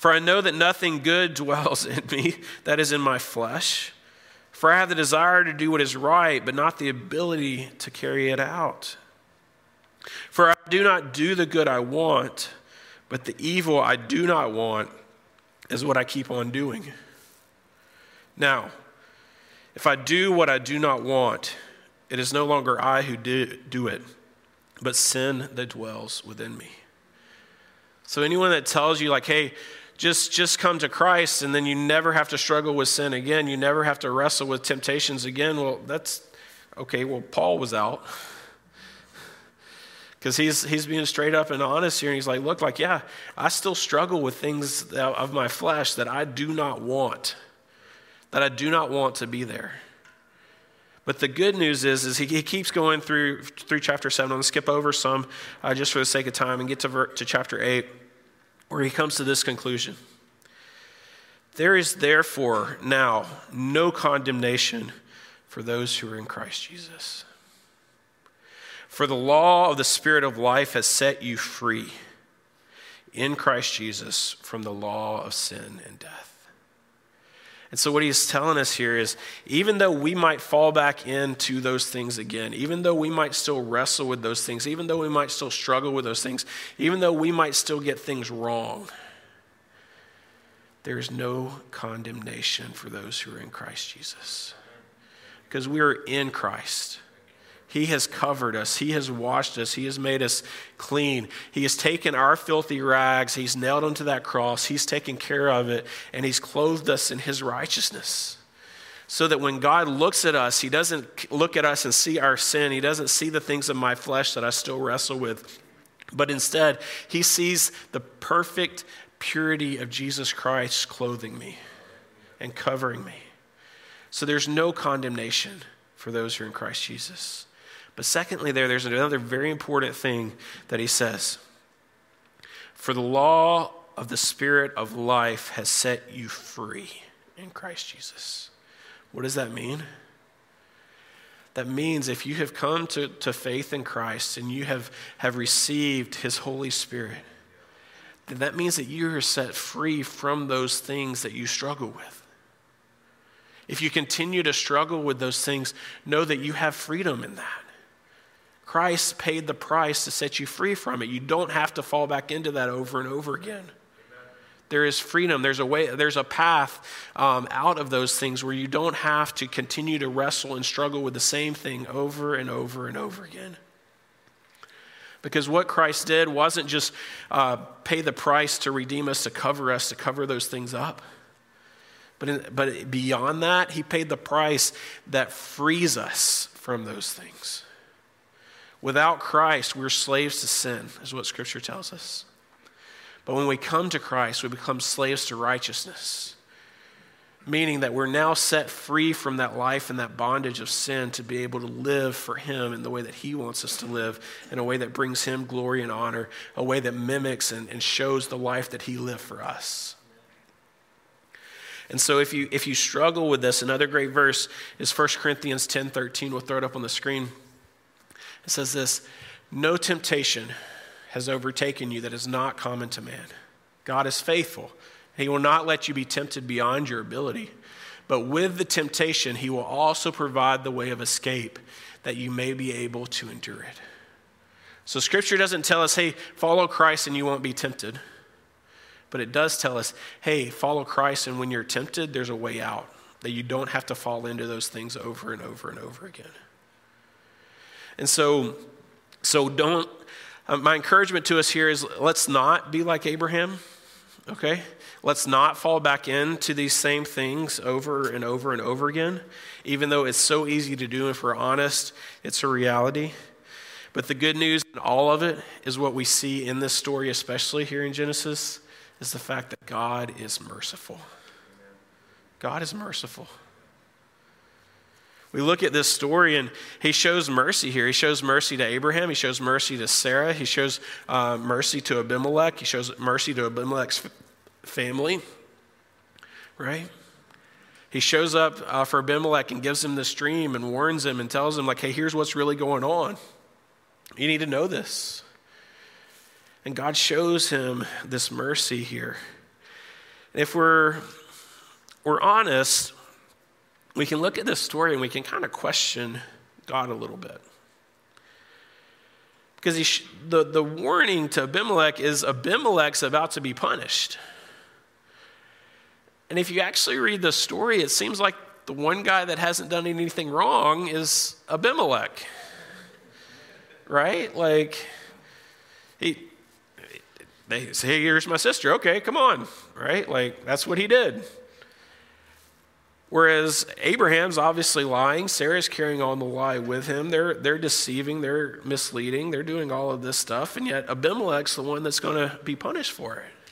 For 0.02 0.12
I 0.12 0.18
know 0.18 0.42
that 0.42 0.56
nothing 0.56 1.04
good 1.04 1.34
dwells 1.36 1.86
in 1.86 2.02
me, 2.12 2.38
that 2.64 2.80
is 2.80 2.92
in 2.92 3.00
my 3.00 3.20
flesh. 3.20 3.94
For 4.52 4.74
I 4.74 4.80
have 4.80 4.90
the 4.90 4.96
desire 4.96 5.44
to 5.44 5.54
do 5.54 5.70
what 5.70 5.80
is 5.80 5.96
right, 5.96 6.44
but 6.44 6.56
not 6.56 6.80
the 6.80 6.90
ability 6.90 7.70
to 7.78 7.92
carry 7.92 8.32
it 8.32 8.40
out. 8.40 8.98
For 10.32 10.50
I 10.50 10.56
do 10.70 10.84
not 10.84 11.14
do 11.14 11.36
the 11.36 11.46
good 11.46 11.68
I 11.68 11.82
want, 11.82 12.50
but 13.10 13.26
the 13.26 13.36
evil 13.38 13.80
I 13.80 13.96
do 13.96 14.26
not 14.26 14.52
want 14.52 14.90
is 15.70 15.86
what 15.86 15.98
I 15.98 16.04
keep 16.04 16.32
on 16.32 16.50
doing. 16.50 16.84
Now, 18.36 18.72
if 19.76 19.86
I 19.86 19.96
do 19.96 20.32
what 20.32 20.50
I 20.50 20.58
do 20.58 20.80
not 20.80 21.04
want, 21.04 21.56
it 22.10 22.18
is 22.18 22.34
no 22.34 22.48
longer 22.48 22.84
I 22.84 23.04
who 23.04 23.16
do 23.16 23.86
it, 23.86 24.02
but 24.82 24.96
sin 24.96 25.48
that 25.54 25.70
dwells 25.70 26.26
within 26.26 26.58
me. 26.58 26.70
So, 28.08 28.24
anyone 28.24 28.50
that 28.50 28.66
tells 28.66 29.00
you, 29.00 29.12
like, 29.12 29.28
hey, 29.28 29.54
just 30.02 30.32
just 30.32 30.58
come 30.58 30.80
to 30.80 30.90
Christ 30.90 31.44
and 31.44 31.54
then 31.54 31.68
you 31.68 31.76
never 31.76 32.14
have 32.14 32.28
to 32.30 32.38
struggle 32.38 32.74
with 32.74 32.88
sin 32.88 33.14
again. 33.14 33.46
You 33.46 33.56
never 33.56 33.84
have 33.84 34.00
to 34.00 34.10
wrestle 34.10 34.48
with 34.48 34.64
temptations 34.64 35.26
again. 35.26 35.58
Well, 35.58 35.80
that's 35.86 36.24
okay. 36.76 37.06
Well, 37.06 37.22
Paul 37.22 37.60
was 37.60 37.72
out 37.72 38.04
because 40.20 40.38
he's 40.38 40.64
he's 40.64 40.88
being 40.88 41.06
straight 41.06 41.36
up 41.36 41.52
and 41.52 41.62
honest 41.62 42.02
here. 42.02 42.10
And 42.10 42.16
he's 42.16 42.26
like, 42.26 42.42
look, 42.42 42.64
like 42.64 42.80
yeah, 42.80 43.02
I 43.38 43.50
still 43.50 43.76
struggle 43.76 44.24
with 44.24 44.38
things 44.38 44.92
of 44.92 45.34
my 45.34 45.48
flesh 45.48 45.94
that 45.94 46.08
I 46.08 46.26
do 46.26 46.52
not 46.52 46.82
want, 46.82 47.36
that 48.32 48.42
I 48.42 48.50
do 48.50 48.72
not 48.72 48.90
want 48.90 49.14
to 49.18 49.28
be 49.28 49.44
there. 49.44 49.74
But 51.06 51.20
the 51.20 51.28
good 51.28 51.56
news 51.56 51.86
is, 51.86 52.06
is 52.06 52.18
he, 52.18 52.26
he 52.26 52.42
keeps 52.42 52.72
going 52.72 53.02
through 53.02 53.44
through 53.44 53.82
chapter 53.82 54.10
seven. 54.10 54.32
I'm 54.32 54.38
going 54.38 54.42
to 54.42 54.48
skip 54.48 54.68
over 54.68 54.92
some 54.92 55.28
uh, 55.62 55.76
just 55.76 55.94
for 55.94 56.00
the 56.00 56.06
sake 56.06 56.26
of 56.26 56.34
time 56.34 56.60
and 56.60 56.68
get 56.68 56.80
to, 56.80 56.88
ver- 56.88 57.08
to 57.08 57.24
chapter 57.24 57.62
eight 57.62 57.86
where 58.72 58.84
he 58.84 58.90
comes 58.90 59.16
to 59.16 59.24
this 59.24 59.44
conclusion 59.44 59.98
There 61.56 61.76
is 61.76 61.96
therefore 61.96 62.78
now 62.82 63.26
no 63.52 63.92
condemnation 63.92 64.94
for 65.48 65.62
those 65.62 65.98
who 65.98 66.10
are 66.12 66.18
in 66.18 66.26
Christ 66.26 66.70
Jesus. 66.70 67.26
For 68.88 69.06
the 69.06 69.16
law 69.16 69.70
of 69.70 69.78
the 69.78 69.84
Spirit 69.84 70.24
of 70.24 70.38
life 70.38 70.74
has 70.74 70.86
set 70.86 71.22
you 71.22 71.36
free 71.36 71.92
in 73.14 73.36
Christ 73.36 73.74
Jesus 73.74 74.38
from 74.42 74.64
the 74.64 74.74
law 74.74 75.22
of 75.24 75.34
sin 75.34 75.82
and 75.86 76.00
death. 76.00 76.31
And 77.72 77.80
so, 77.80 77.90
what 77.92 78.04
he's 78.04 78.28
telling 78.28 78.58
us 78.58 78.74
here 78.74 78.98
is 78.98 79.16
even 79.48 79.78
though 79.78 79.92
we 79.92 80.14
might 80.14 80.42
fall 80.42 80.74
back 80.74 81.08
into 81.08 81.62
those 81.62 81.90
things 81.90 82.18
again, 82.18 82.54
even 82.54 82.82
though 82.82 82.94
we 82.94 83.10
might 83.10 83.34
still 83.34 83.64
wrestle 83.64 84.08
with 84.08 84.22
those 84.22 84.46
things, 84.46 84.68
even 84.68 84.88
though 84.88 85.00
we 85.00 85.08
might 85.10 85.32
still 85.32 85.50
struggle 85.50 85.94
with 85.94 86.04
those 86.04 86.22
things, 86.22 86.46
even 86.78 87.00
though 87.00 87.14
we 87.14 87.32
might 87.32 87.56
still 87.56 87.80
get 87.80 87.98
things 87.98 88.30
wrong, 88.30 88.90
there 90.84 91.00
is 91.00 91.10
no 91.10 91.62
condemnation 91.72 92.72
for 92.74 92.90
those 92.90 93.22
who 93.22 93.34
are 93.36 93.40
in 93.40 93.50
Christ 93.50 93.96
Jesus. 93.96 94.54
Because 95.48 95.68
we 95.68 95.80
are 95.80 95.94
in 95.94 96.30
Christ. 96.30 97.00
He 97.72 97.86
has 97.86 98.06
covered 98.06 98.54
us. 98.54 98.78
He 98.78 98.92
has 98.92 99.10
washed 99.10 99.58
us. 99.58 99.76
He 99.76 99.86
has 99.86 99.98
made 99.98 100.22
us 100.22 100.44
clean. 100.78 101.30
He 101.54 101.64
has 101.64 101.78
taken 101.78 102.16
our 102.16 102.36
filthy 102.36 102.82
rags. 102.82 103.36
He's 103.36 103.56
nailed 103.56 103.84
them 103.84 103.94
to 103.94 104.04
that 104.06 104.26
cross. 104.26 104.66
He's 104.66 104.86
taken 104.86 105.16
care 105.16 105.48
of 105.48 105.70
it. 105.70 105.86
And 106.12 106.26
He's 106.26 106.42
clothed 106.42 106.90
us 106.90 107.12
in 107.12 107.20
His 107.20 107.42
righteousness. 107.42 108.38
So 109.08 109.26
that 109.30 109.40
when 109.40 109.60
God 109.60 109.88
looks 109.88 110.26
at 110.26 110.36
us, 110.36 110.60
He 110.60 110.68
doesn't 110.68 111.32
look 111.32 111.56
at 111.56 111.64
us 111.64 111.86
and 111.86 111.94
see 111.94 112.20
our 112.20 112.36
sin. 112.36 112.74
He 112.74 112.82
doesn't 112.82 113.10
see 113.10 113.30
the 113.30 113.40
things 113.40 113.70
of 113.70 113.78
my 113.78 113.96
flesh 113.96 114.34
that 114.34 114.44
I 114.44 114.50
still 114.50 114.80
wrestle 114.80 115.18
with. 115.18 115.58
But 116.12 116.30
instead, 116.30 116.78
He 117.08 117.22
sees 117.22 117.72
the 117.94 118.02
perfect 118.02 118.84
purity 119.20 119.78
of 119.78 119.90
Jesus 119.90 120.34
Christ 120.34 120.90
clothing 120.90 121.38
me 121.38 121.58
and 122.38 122.54
covering 122.54 123.06
me. 123.06 123.16
So 124.10 124.26
there's 124.26 124.50
no 124.50 124.74
condemnation 124.74 125.62
for 125.96 126.12
those 126.12 126.36
who 126.36 126.44
are 126.44 126.48
in 126.48 126.54
Christ 126.54 126.84
Jesus. 126.84 127.46
But 127.96 128.06
secondly, 128.06 128.52
there, 128.52 128.68
there's 128.68 128.86
another 128.86 129.20
very 129.20 129.52
important 129.52 129.96
thing 129.96 130.34
that 130.70 130.80
he 130.80 130.88
says. 130.88 131.38
For 132.74 132.94
the 132.94 133.02
law 133.02 133.72
of 133.98 134.08
the 134.08 134.18
Spirit 134.18 134.74
of 134.76 134.96
life 134.96 135.50
has 135.50 135.70
set 135.70 136.12
you 136.12 136.28
free 136.28 136.90
in 137.38 137.52
Christ 137.52 137.90
Jesus. 137.90 138.50
What 139.12 139.24
does 139.24 139.36
that 139.36 139.52
mean? 139.52 139.84
That 141.54 141.68
means 141.68 142.08
if 142.08 142.26
you 142.26 142.36
have 142.36 142.54
come 142.54 142.88
to, 142.88 143.10
to 143.10 143.34
faith 143.34 143.74
in 143.74 143.84
Christ 143.84 144.38
and 144.38 144.50
you 144.50 144.64
have, 144.64 144.90
have 145.18 145.36
received 145.36 146.16
his 146.16 146.38
Holy 146.38 146.70
Spirit, 146.70 147.18
then 148.28 148.40
that 148.40 148.56
means 148.56 148.78
that 148.78 148.86
you 148.86 149.14
are 149.14 149.22
set 149.22 149.54
free 149.54 150.02
from 150.02 150.48
those 150.48 150.80
things 150.80 151.24
that 151.24 151.34
you 151.34 151.46
struggle 151.46 151.90
with. 151.90 152.26
If 153.68 153.82
you 153.82 153.90
continue 153.90 154.44
to 154.44 154.54
struggle 154.54 155.04
with 155.04 155.20
those 155.20 155.44
things, 155.44 155.74
know 156.06 156.24
that 156.24 156.40
you 156.40 156.54
have 156.54 156.74
freedom 156.74 157.24
in 157.24 157.36
that. 157.36 157.62
Christ 158.72 159.18
paid 159.18 159.48
the 159.48 159.54
price 159.54 160.06
to 160.06 160.12
set 160.12 160.40
you 160.40 160.46
free 160.46 160.76
from 160.76 161.02
it. 161.02 161.10
You 161.10 161.20
don't 161.20 161.52
have 161.52 161.74
to 161.74 161.84
fall 161.84 162.08
back 162.08 162.32
into 162.32 162.52
that 162.52 162.70
over 162.70 163.02
and 163.02 163.10
over 163.10 163.36
again. 163.36 163.66
There 164.70 164.86
is 164.86 164.98
freedom. 164.98 165.42
There's 165.42 165.60
a 165.60 165.66
way. 165.66 165.88
There's 165.88 166.16
a 166.16 166.24
path 166.24 166.80
um, 167.14 167.50
out 167.52 167.78
of 167.78 167.90
those 167.90 168.18
things 168.18 168.46
where 168.46 168.54
you 168.54 168.70
don't 168.70 168.96
have 168.96 169.36
to 169.36 169.48
continue 169.50 170.00
to 170.00 170.08
wrestle 170.08 170.56
and 170.56 170.64
struggle 170.64 171.02
with 171.02 171.14
the 171.14 171.20
same 171.20 171.54
thing 171.54 171.86
over 171.88 172.34
and 172.34 172.50
over 172.50 172.88
and 172.88 172.96
over 172.96 173.26
again. 173.26 173.58
Because 175.22 175.50
what 175.50 175.68
Christ 175.68 176.08
did 176.08 176.30
wasn't 176.30 176.70
just 176.70 176.94
uh, 177.30 177.58
pay 177.84 178.00
the 178.00 178.14
price 178.14 178.58
to 178.60 178.72
redeem 178.72 179.10
us, 179.10 179.24
to 179.24 179.30
cover 179.30 179.74
us, 179.74 179.90
to 179.90 179.96
cover 179.96 180.26
those 180.26 180.48
things 180.48 180.74
up. 180.74 181.02
But, 182.20 182.30
in, 182.30 182.46
but 182.56 182.90
beyond 182.90 183.44
that, 183.44 183.72
He 183.72 183.84
paid 183.84 184.08
the 184.08 184.16
price 184.16 184.72
that 185.08 185.34
frees 185.34 185.98
us 185.98 186.48
from 186.54 186.86
those 186.86 187.12
things. 187.12 187.64
Without 188.82 189.20
Christ, 189.20 189.76
we're 189.76 189.90
slaves 189.90 190.42
to 190.42 190.48
sin, 190.48 190.88
is 191.04 191.14
what 191.14 191.26
Scripture 191.26 191.60
tells 191.60 191.94
us. 191.94 192.26
But 193.26 193.36
when 193.36 193.48
we 193.48 193.58
come 193.58 193.90
to 193.92 194.00
Christ, 194.00 194.42
we 194.42 194.50
become 194.50 194.80
slaves 194.80 195.28
to 195.28 195.36
righteousness, 195.36 196.36
meaning 197.46 197.82
that 197.82 197.94
we're 197.94 198.08
now 198.08 198.34
set 198.34 198.72
free 198.72 199.14
from 199.14 199.38
that 199.38 199.56
life 199.56 199.92
and 199.92 200.00
that 200.00 200.18
bondage 200.18 200.60
of 200.60 200.70
sin 200.70 201.12
to 201.12 201.24
be 201.24 201.44
able 201.44 201.60
to 201.60 201.68
live 201.68 202.16
for 202.16 202.36
Him 202.36 202.74
in 202.74 202.82
the 202.82 202.90
way 202.90 203.04
that 203.04 203.14
He 203.14 203.36
wants 203.36 203.64
us 203.64 203.78
to 203.78 203.86
live, 203.86 204.20
in 204.52 204.58
a 204.58 204.64
way 204.64 204.78
that 204.78 204.94
brings 204.94 205.26
Him 205.26 205.46
glory 205.46 205.84
and 205.84 205.92
honor, 205.92 206.30
a 206.56 206.64
way 206.64 206.80
that 206.80 206.94
mimics 206.94 207.52
and, 207.52 207.70
and 207.70 207.84
shows 207.84 208.30
the 208.30 208.38
life 208.38 208.72
that 208.72 208.84
He 208.84 208.98
lived 208.98 209.22
for 209.22 209.44
us. 209.44 209.96
And 211.92 212.02
so 212.02 212.20
if 212.20 212.34
you 212.34 212.48
if 212.52 212.66
you 212.66 212.74
struggle 212.74 213.30
with 213.30 213.42
this, 213.42 213.62
another 213.62 213.86
great 213.86 214.12
verse 214.12 214.48
is 214.80 214.98
1 214.98 215.10
Corinthians 215.18 215.68
10 215.68 215.90
13. 215.90 216.32
We'll 216.32 216.40
throw 216.40 216.58
it 216.58 216.64
up 216.64 216.76
on 216.76 216.82
the 216.82 216.90
screen. 216.90 217.30
It 218.46 218.50
says 218.50 218.74
this 218.74 219.02
No 219.52 219.78
temptation 219.78 220.50
has 221.12 221.28
overtaken 221.28 221.92
you 221.92 222.02
that 222.02 222.14
is 222.14 222.28
not 222.28 222.58
common 222.58 222.90
to 222.90 223.02
man. 223.02 223.28
God 223.84 224.08
is 224.08 224.22
faithful. 224.22 224.72
He 225.18 225.28
will 225.28 225.40
not 225.40 225.68
let 225.68 225.88
you 225.88 225.94
be 225.94 226.06
tempted 226.06 226.48
beyond 226.48 226.90
your 226.90 227.02
ability. 227.02 227.52
But 228.08 228.22
with 228.22 228.58
the 228.58 228.66
temptation, 228.66 229.36
he 229.36 229.50
will 229.50 229.60
also 229.60 230.12
provide 230.12 230.64
the 230.64 230.72
way 230.72 230.90
of 230.90 231.02
escape 231.02 231.60
that 232.04 232.18
you 232.18 232.32
may 232.32 232.54
be 232.54 232.74
able 232.74 233.06
to 233.08 233.30
endure 233.30 233.62
it. 233.62 233.82
So, 234.86 235.00
scripture 235.00 235.38
doesn't 235.38 235.64
tell 235.64 235.82
us, 235.82 235.96
hey, 235.96 236.12
follow 236.36 236.68
Christ 236.68 237.08
and 237.08 237.16
you 237.16 237.26
won't 237.26 237.44
be 237.44 237.54
tempted. 237.54 238.00
But 239.10 239.22
it 239.22 239.32
does 239.32 239.58
tell 239.58 239.78
us, 239.78 239.94
hey, 240.22 240.50
follow 240.50 240.84
Christ, 240.84 241.28
and 241.28 241.38
when 241.38 241.52
you're 241.52 241.64
tempted, 241.64 242.14
there's 242.14 242.30
a 242.30 242.36
way 242.36 242.62
out, 242.62 242.92
that 243.20 243.32
you 243.32 243.44
don't 243.44 243.70
have 243.70 243.86
to 243.88 243.96
fall 243.96 244.26
into 244.26 244.48
those 244.48 244.70
things 244.70 244.98
over 244.98 245.34
and 245.34 245.42
over 245.42 245.70
and 245.70 245.78
over 245.78 246.08
again. 246.08 246.32
And 247.98 248.08
so, 248.08 248.56
so 249.22 249.50
don't, 249.50 249.90
uh, 250.48 250.58
my 250.58 250.76
encouragement 250.76 251.26
to 251.28 251.40
us 251.40 251.50
here 251.50 251.70
is 251.70 251.86
let's 252.00 252.28
not 252.28 252.72
be 252.72 252.84
like 252.84 253.06
Abraham, 253.06 253.60
okay? 254.30 254.62
Let's 255.04 255.26
not 255.26 255.58
fall 255.58 255.80
back 255.80 256.08
into 256.08 256.54
these 256.54 256.74
same 256.74 257.06
things 257.06 257.60
over 257.60 258.10
and 258.10 258.24
over 258.24 258.54
and 258.54 258.62
over 258.62 258.88
again, 258.88 259.22
even 259.64 259.90
though 259.90 260.06
it's 260.06 260.18
so 260.18 260.48
easy 260.48 260.76
to 260.76 260.88
do. 260.88 261.10
If 261.10 261.24
we're 261.24 261.36
honest, 261.36 261.94
it's 262.24 262.44
a 262.44 262.48
reality. 262.48 263.12
But 263.94 264.08
the 264.08 264.14
good 264.14 264.38
news 264.38 264.62
in 264.74 264.80
all 264.80 265.12
of 265.12 265.24
it 265.24 265.40
is 265.66 265.78
what 265.78 265.94
we 265.94 266.06
see 266.06 266.48
in 266.48 266.60
this 266.60 266.74
story, 266.74 267.10
especially 267.10 267.66
here 267.66 267.84
in 267.84 267.94
Genesis, 267.94 268.60
is 269.00 269.12
the 269.12 269.20
fact 269.20 269.50
that 269.50 269.66
God 269.66 270.14
is 270.20 270.40
merciful. 270.40 271.00
God 272.40 272.62
is 272.62 272.74
merciful. 272.74 273.28
We 275.32 275.42
look 275.42 275.64
at 275.64 275.72
this 275.72 275.88
story 275.88 276.36
and 276.36 276.52
he 276.82 276.92
shows 276.92 277.30
mercy 277.30 277.72
here. 277.72 277.88
He 277.88 277.94
shows 277.94 278.22
mercy 278.22 278.58
to 278.58 278.66
Abraham. 278.66 279.08
He 279.10 279.16
shows 279.16 279.40
mercy 279.40 279.78
to 279.78 279.88
Sarah. 279.88 280.34
He 280.34 280.46
shows 280.46 280.82
uh, 281.08 281.38
mercy 281.38 281.80
to 281.82 282.00
Abimelech. 282.00 282.60
He 282.60 282.66
shows 282.66 282.98
mercy 283.00 283.34
to 283.36 283.46
Abimelech's 283.46 284.08
family, 284.64 285.22
right? 286.58 286.90
He 287.90 288.00
shows 288.00 288.36
up 288.36 288.60
uh, 288.68 288.86
for 288.86 289.00
Abimelech 289.00 289.52
and 289.52 289.62
gives 289.62 289.84
him 289.84 289.96
this 289.96 290.14
dream 290.14 290.56
and 290.56 290.72
warns 290.72 291.06
him 291.06 291.20
and 291.20 291.30
tells 291.30 291.58
him, 291.58 291.66
like, 291.66 291.80
hey, 291.80 291.92
here's 291.92 292.16
what's 292.16 292.36
really 292.36 292.56
going 292.56 292.84
on. 292.84 293.18
You 294.18 294.28
need 294.28 294.40
to 294.40 294.46
know 294.46 294.68
this. 294.68 295.24
And 296.64 296.76
God 296.76 296.96
shows 296.96 297.50
him 297.50 297.86
this 298.06 298.32
mercy 298.32 298.84
here. 298.84 299.18
And 300.34 300.42
if 300.42 300.56
we're, 300.56 300.98
we're 302.04 302.22
honest, 302.22 302.94
we 303.96 304.06
can 304.06 304.20
look 304.20 304.38
at 304.38 304.46
this 304.46 304.60
story 304.60 304.94
and 304.94 305.02
we 305.02 305.10
can 305.10 305.24
kind 305.24 305.44
of 305.44 305.52
question 305.52 306.20
God 306.66 306.90
a 306.90 306.94
little 306.94 307.18
bit. 307.18 307.42
Because 309.56 309.76
he, 309.76 310.06
the, 310.28 310.44
the 310.44 310.64
warning 310.64 311.30
to 311.30 311.44
Abimelech 311.44 312.00
is 312.00 312.24
Abimelech's 312.24 313.04
about 313.04 313.32
to 313.32 313.42
be 313.42 313.54
punished. 313.54 314.18
And 316.30 316.40
if 316.40 316.50
you 316.50 316.62
actually 316.62 316.98
read 316.98 317.22
the 317.22 317.32
story, 317.32 317.82
it 317.82 317.92
seems 317.92 318.20
like 318.20 318.36
the 318.66 318.74
one 318.74 319.04
guy 319.04 319.26
that 319.26 319.38
hasn't 319.38 319.70
done 319.70 319.86
anything 319.86 320.30
wrong 320.30 320.88
is 320.88 321.36
Abimelech. 321.50 322.26
Right? 323.88 324.34
Like, 324.36 324.88
he, 326.00 326.30
they 327.50 327.74
say, 327.74 327.88
hey, 327.88 328.02
here's 328.02 328.28
my 328.28 328.38
sister. 328.38 328.74
Okay, 328.76 329.02
come 329.02 329.18
on. 329.18 329.46
Right? 329.76 330.08
Like, 330.08 330.46
that's 330.46 330.66
what 330.66 330.78
he 330.78 330.88
did. 330.88 331.24
Whereas 333.12 333.68
Abraham's 333.82 334.40
obviously 334.40 334.84
lying, 334.84 335.28
Sarah's 335.28 335.70
carrying 335.70 336.02
on 336.02 336.18
the 336.18 336.26
lie 336.26 336.58
with 336.58 336.88
him. 336.88 337.12
They're, 337.12 337.36
they're 337.36 337.60
deceiving, 337.60 338.22
they're 338.22 338.60
misleading, 338.64 339.30
they're 339.30 339.44
doing 339.44 339.72
all 339.72 339.92
of 339.92 340.02
this 340.02 340.18
stuff, 340.18 340.58
and 340.58 340.66
yet 340.66 340.90
Abimelech's 340.90 341.56
the 341.56 341.62
one 341.62 341.84
that's 341.84 342.00
going 342.00 342.16
to 342.16 342.40
be 342.44 342.56
punished 342.56 342.94
for 342.94 343.18
it. 343.18 343.52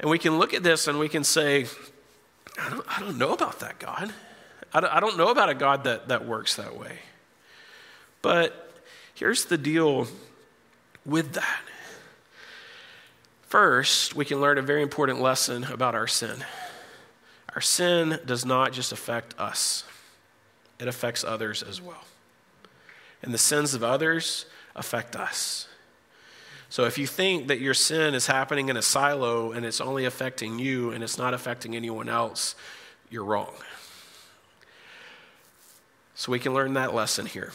And 0.00 0.08
we 0.08 0.18
can 0.18 0.38
look 0.38 0.54
at 0.54 0.62
this 0.62 0.86
and 0.86 0.98
we 0.98 1.10
can 1.10 1.24
say, 1.24 1.66
I 2.56 2.70
don't, 2.70 2.84
I 2.88 3.00
don't 3.00 3.18
know 3.18 3.32
about 3.32 3.60
that 3.60 3.78
God. 3.78 4.12
I 4.72 4.80
don't, 4.80 4.92
I 4.94 5.00
don't 5.00 5.18
know 5.18 5.28
about 5.28 5.50
a 5.50 5.54
God 5.54 5.84
that, 5.84 6.08
that 6.08 6.24
works 6.24 6.56
that 6.56 6.78
way. 6.78 7.00
But 8.22 8.80
here's 9.14 9.44
the 9.44 9.58
deal 9.58 10.06
with 11.04 11.32
that 11.34 11.60
First, 13.48 14.14
we 14.14 14.26
can 14.26 14.42
learn 14.42 14.58
a 14.58 14.62
very 14.62 14.82
important 14.82 15.22
lesson 15.22 15.64
about 15.64 15.94
our 15.94 16.06
sin. 16.06 16.44
Our 17.58 17.62
sin 17.62 18.20
does 18.24 18.44
not 18.46 18.72
just 18.72 18.92
affect 18.92 19.36
us, 19.36 19.82
it 20.78 20.86
affects 20.86 21.24
others 21.24 21.60
as 21.60 21.82
well. 21.82 22.04
And 23.20 23.34
the 23.34 23.38
sins 23.38 23.74
of 23.74 23.82
others 23.82 24.46
affect 24.76 25.16
us. 25.16 25.66
So 26.68 26.84
if 26.84 26.98
you 26.98 27.08
think 27.08 27.48
that 27.48 27.58
your 27.58 27.74
sin 27.74 28.14
is 28.14 28.28
happening 28.28 28.68
in 28.68 28.76
a 28.76 28.82
silo 28.82 29.50
and 29.50 29.66
it's 29.66 29.80
only 29.80 30.04
affecting 30.04 30.60
you 30.60 30.92
and 30.92 31.02
it's 31.02 31.18
not 31.18 31.34
affecting 31.34 31.74
anyone 31.74 32.08
else, 32.08 32.54
you're 33.10 33.24
wrong. 33.24 33.54
So 36.14 36.30
we 36.30 36.38
can 36.38 36.54
learn 36.54 36.74
that 36.74 36.94
lesson 36.94 37.26
here. 37.26 37.50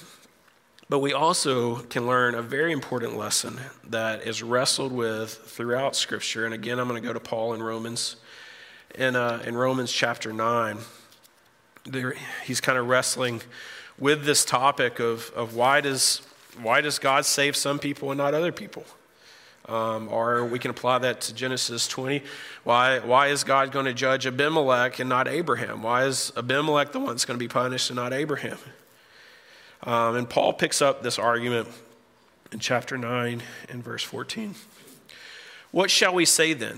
But 0.90 1.00
we 1.00 1.14
also 1.14 1.78
can 1.78 2.08
learn 2.08 2.36
a 2.36 2.42
very 2.42 2.74
important 2.74 3.16
lesson 3.16 3.58
that 3.86 4.28
is 4.28 4.44
wrestled 4.44 4.92
with 4.92 5.32
throughout 5.32 5.96
Scripture. 5.96 6.44
And 6.44 6.54
again, 6.54 6.78
I'm 6.78 6.90
going 6.90 7.02
to 7.02 7.08
go 7.08 7.14
to 7.14 7.22
Paul 7.22 7.54
in 7.54 7.64
Romans. 7.64 8.18
In, 8.96 9.16
uh, 9.16 9.42
in 9.46 9.56
Romans 9.58 9.92
chapter 9.92 10.32
9, 10.32 10.78
there, 11.86 12.16
he's 12.44 12.62
kind 12.62 12.78
of 12.78 12.88
wrestling 12.88 13.42
with 13.98 14.24
this 14.24 14.46
topic 14.46 15.00
of, 15.00 15.32
of 15.36 15.56
why, 15.56 15.82
does, 15.82 16.22
why 16.62 16.80
does 16.82 17.00
God 17.00 17.26
save 17.26 17.56
some 17.56 17.80
people 17.80 18.12
and 18.12 18.20
not 18.20 18.36
other 18.36 18.52
people? 18.52 18.86
Um, 19.66 20.10
or 20.10 20.46
we 20.46 20.60
can 20.60 20.70
apply 20.70 21.00
that 21.00 21.22
to 21.22 21.34
Genesis 21.34 21.88
20. 21.88 22.22
Why, 22.64 23.00
why 23.00 23.28
is 23.28 23.44
God 23.44 23.72
going 23.72 23.86
to 23.86 23.94
judge 23.94 24.28
Abimelech 24.28 25.00
and 25.00 25.10
not 25.10 25.28
Abraham? 25.28 25.82
Why 25.82 26.06
is 26.06 26.32
Abimelech 26.38 26.92
the 26.92 27.00
one 27.00 27.10
that's 27.10 27.26
going 27.26 27.40
to 27.40 27.44
be 27.44 27.50
punished 27.50 27.90
and 27.90 27.96
not 27.96 28.14
Abraham? 28.14 28.58
Um, 29.82 30.18
and 30.18 30.30
Paul 30.30 30.54
picks 30.54 30.82
up 30.82 31.02
this 31.02 31.18
argument 31.18 31.68
in 32.52 32.60
chapter 32.60 32.96
9 32.98 33.42
and 33.70 33.84
verse 33.84 34.04
14. 34.04 34.54
What 35.72 35.90
shall 35.90 36.14
we 36.14 36.26
say 36.26 36.54
then? 36.54 36.78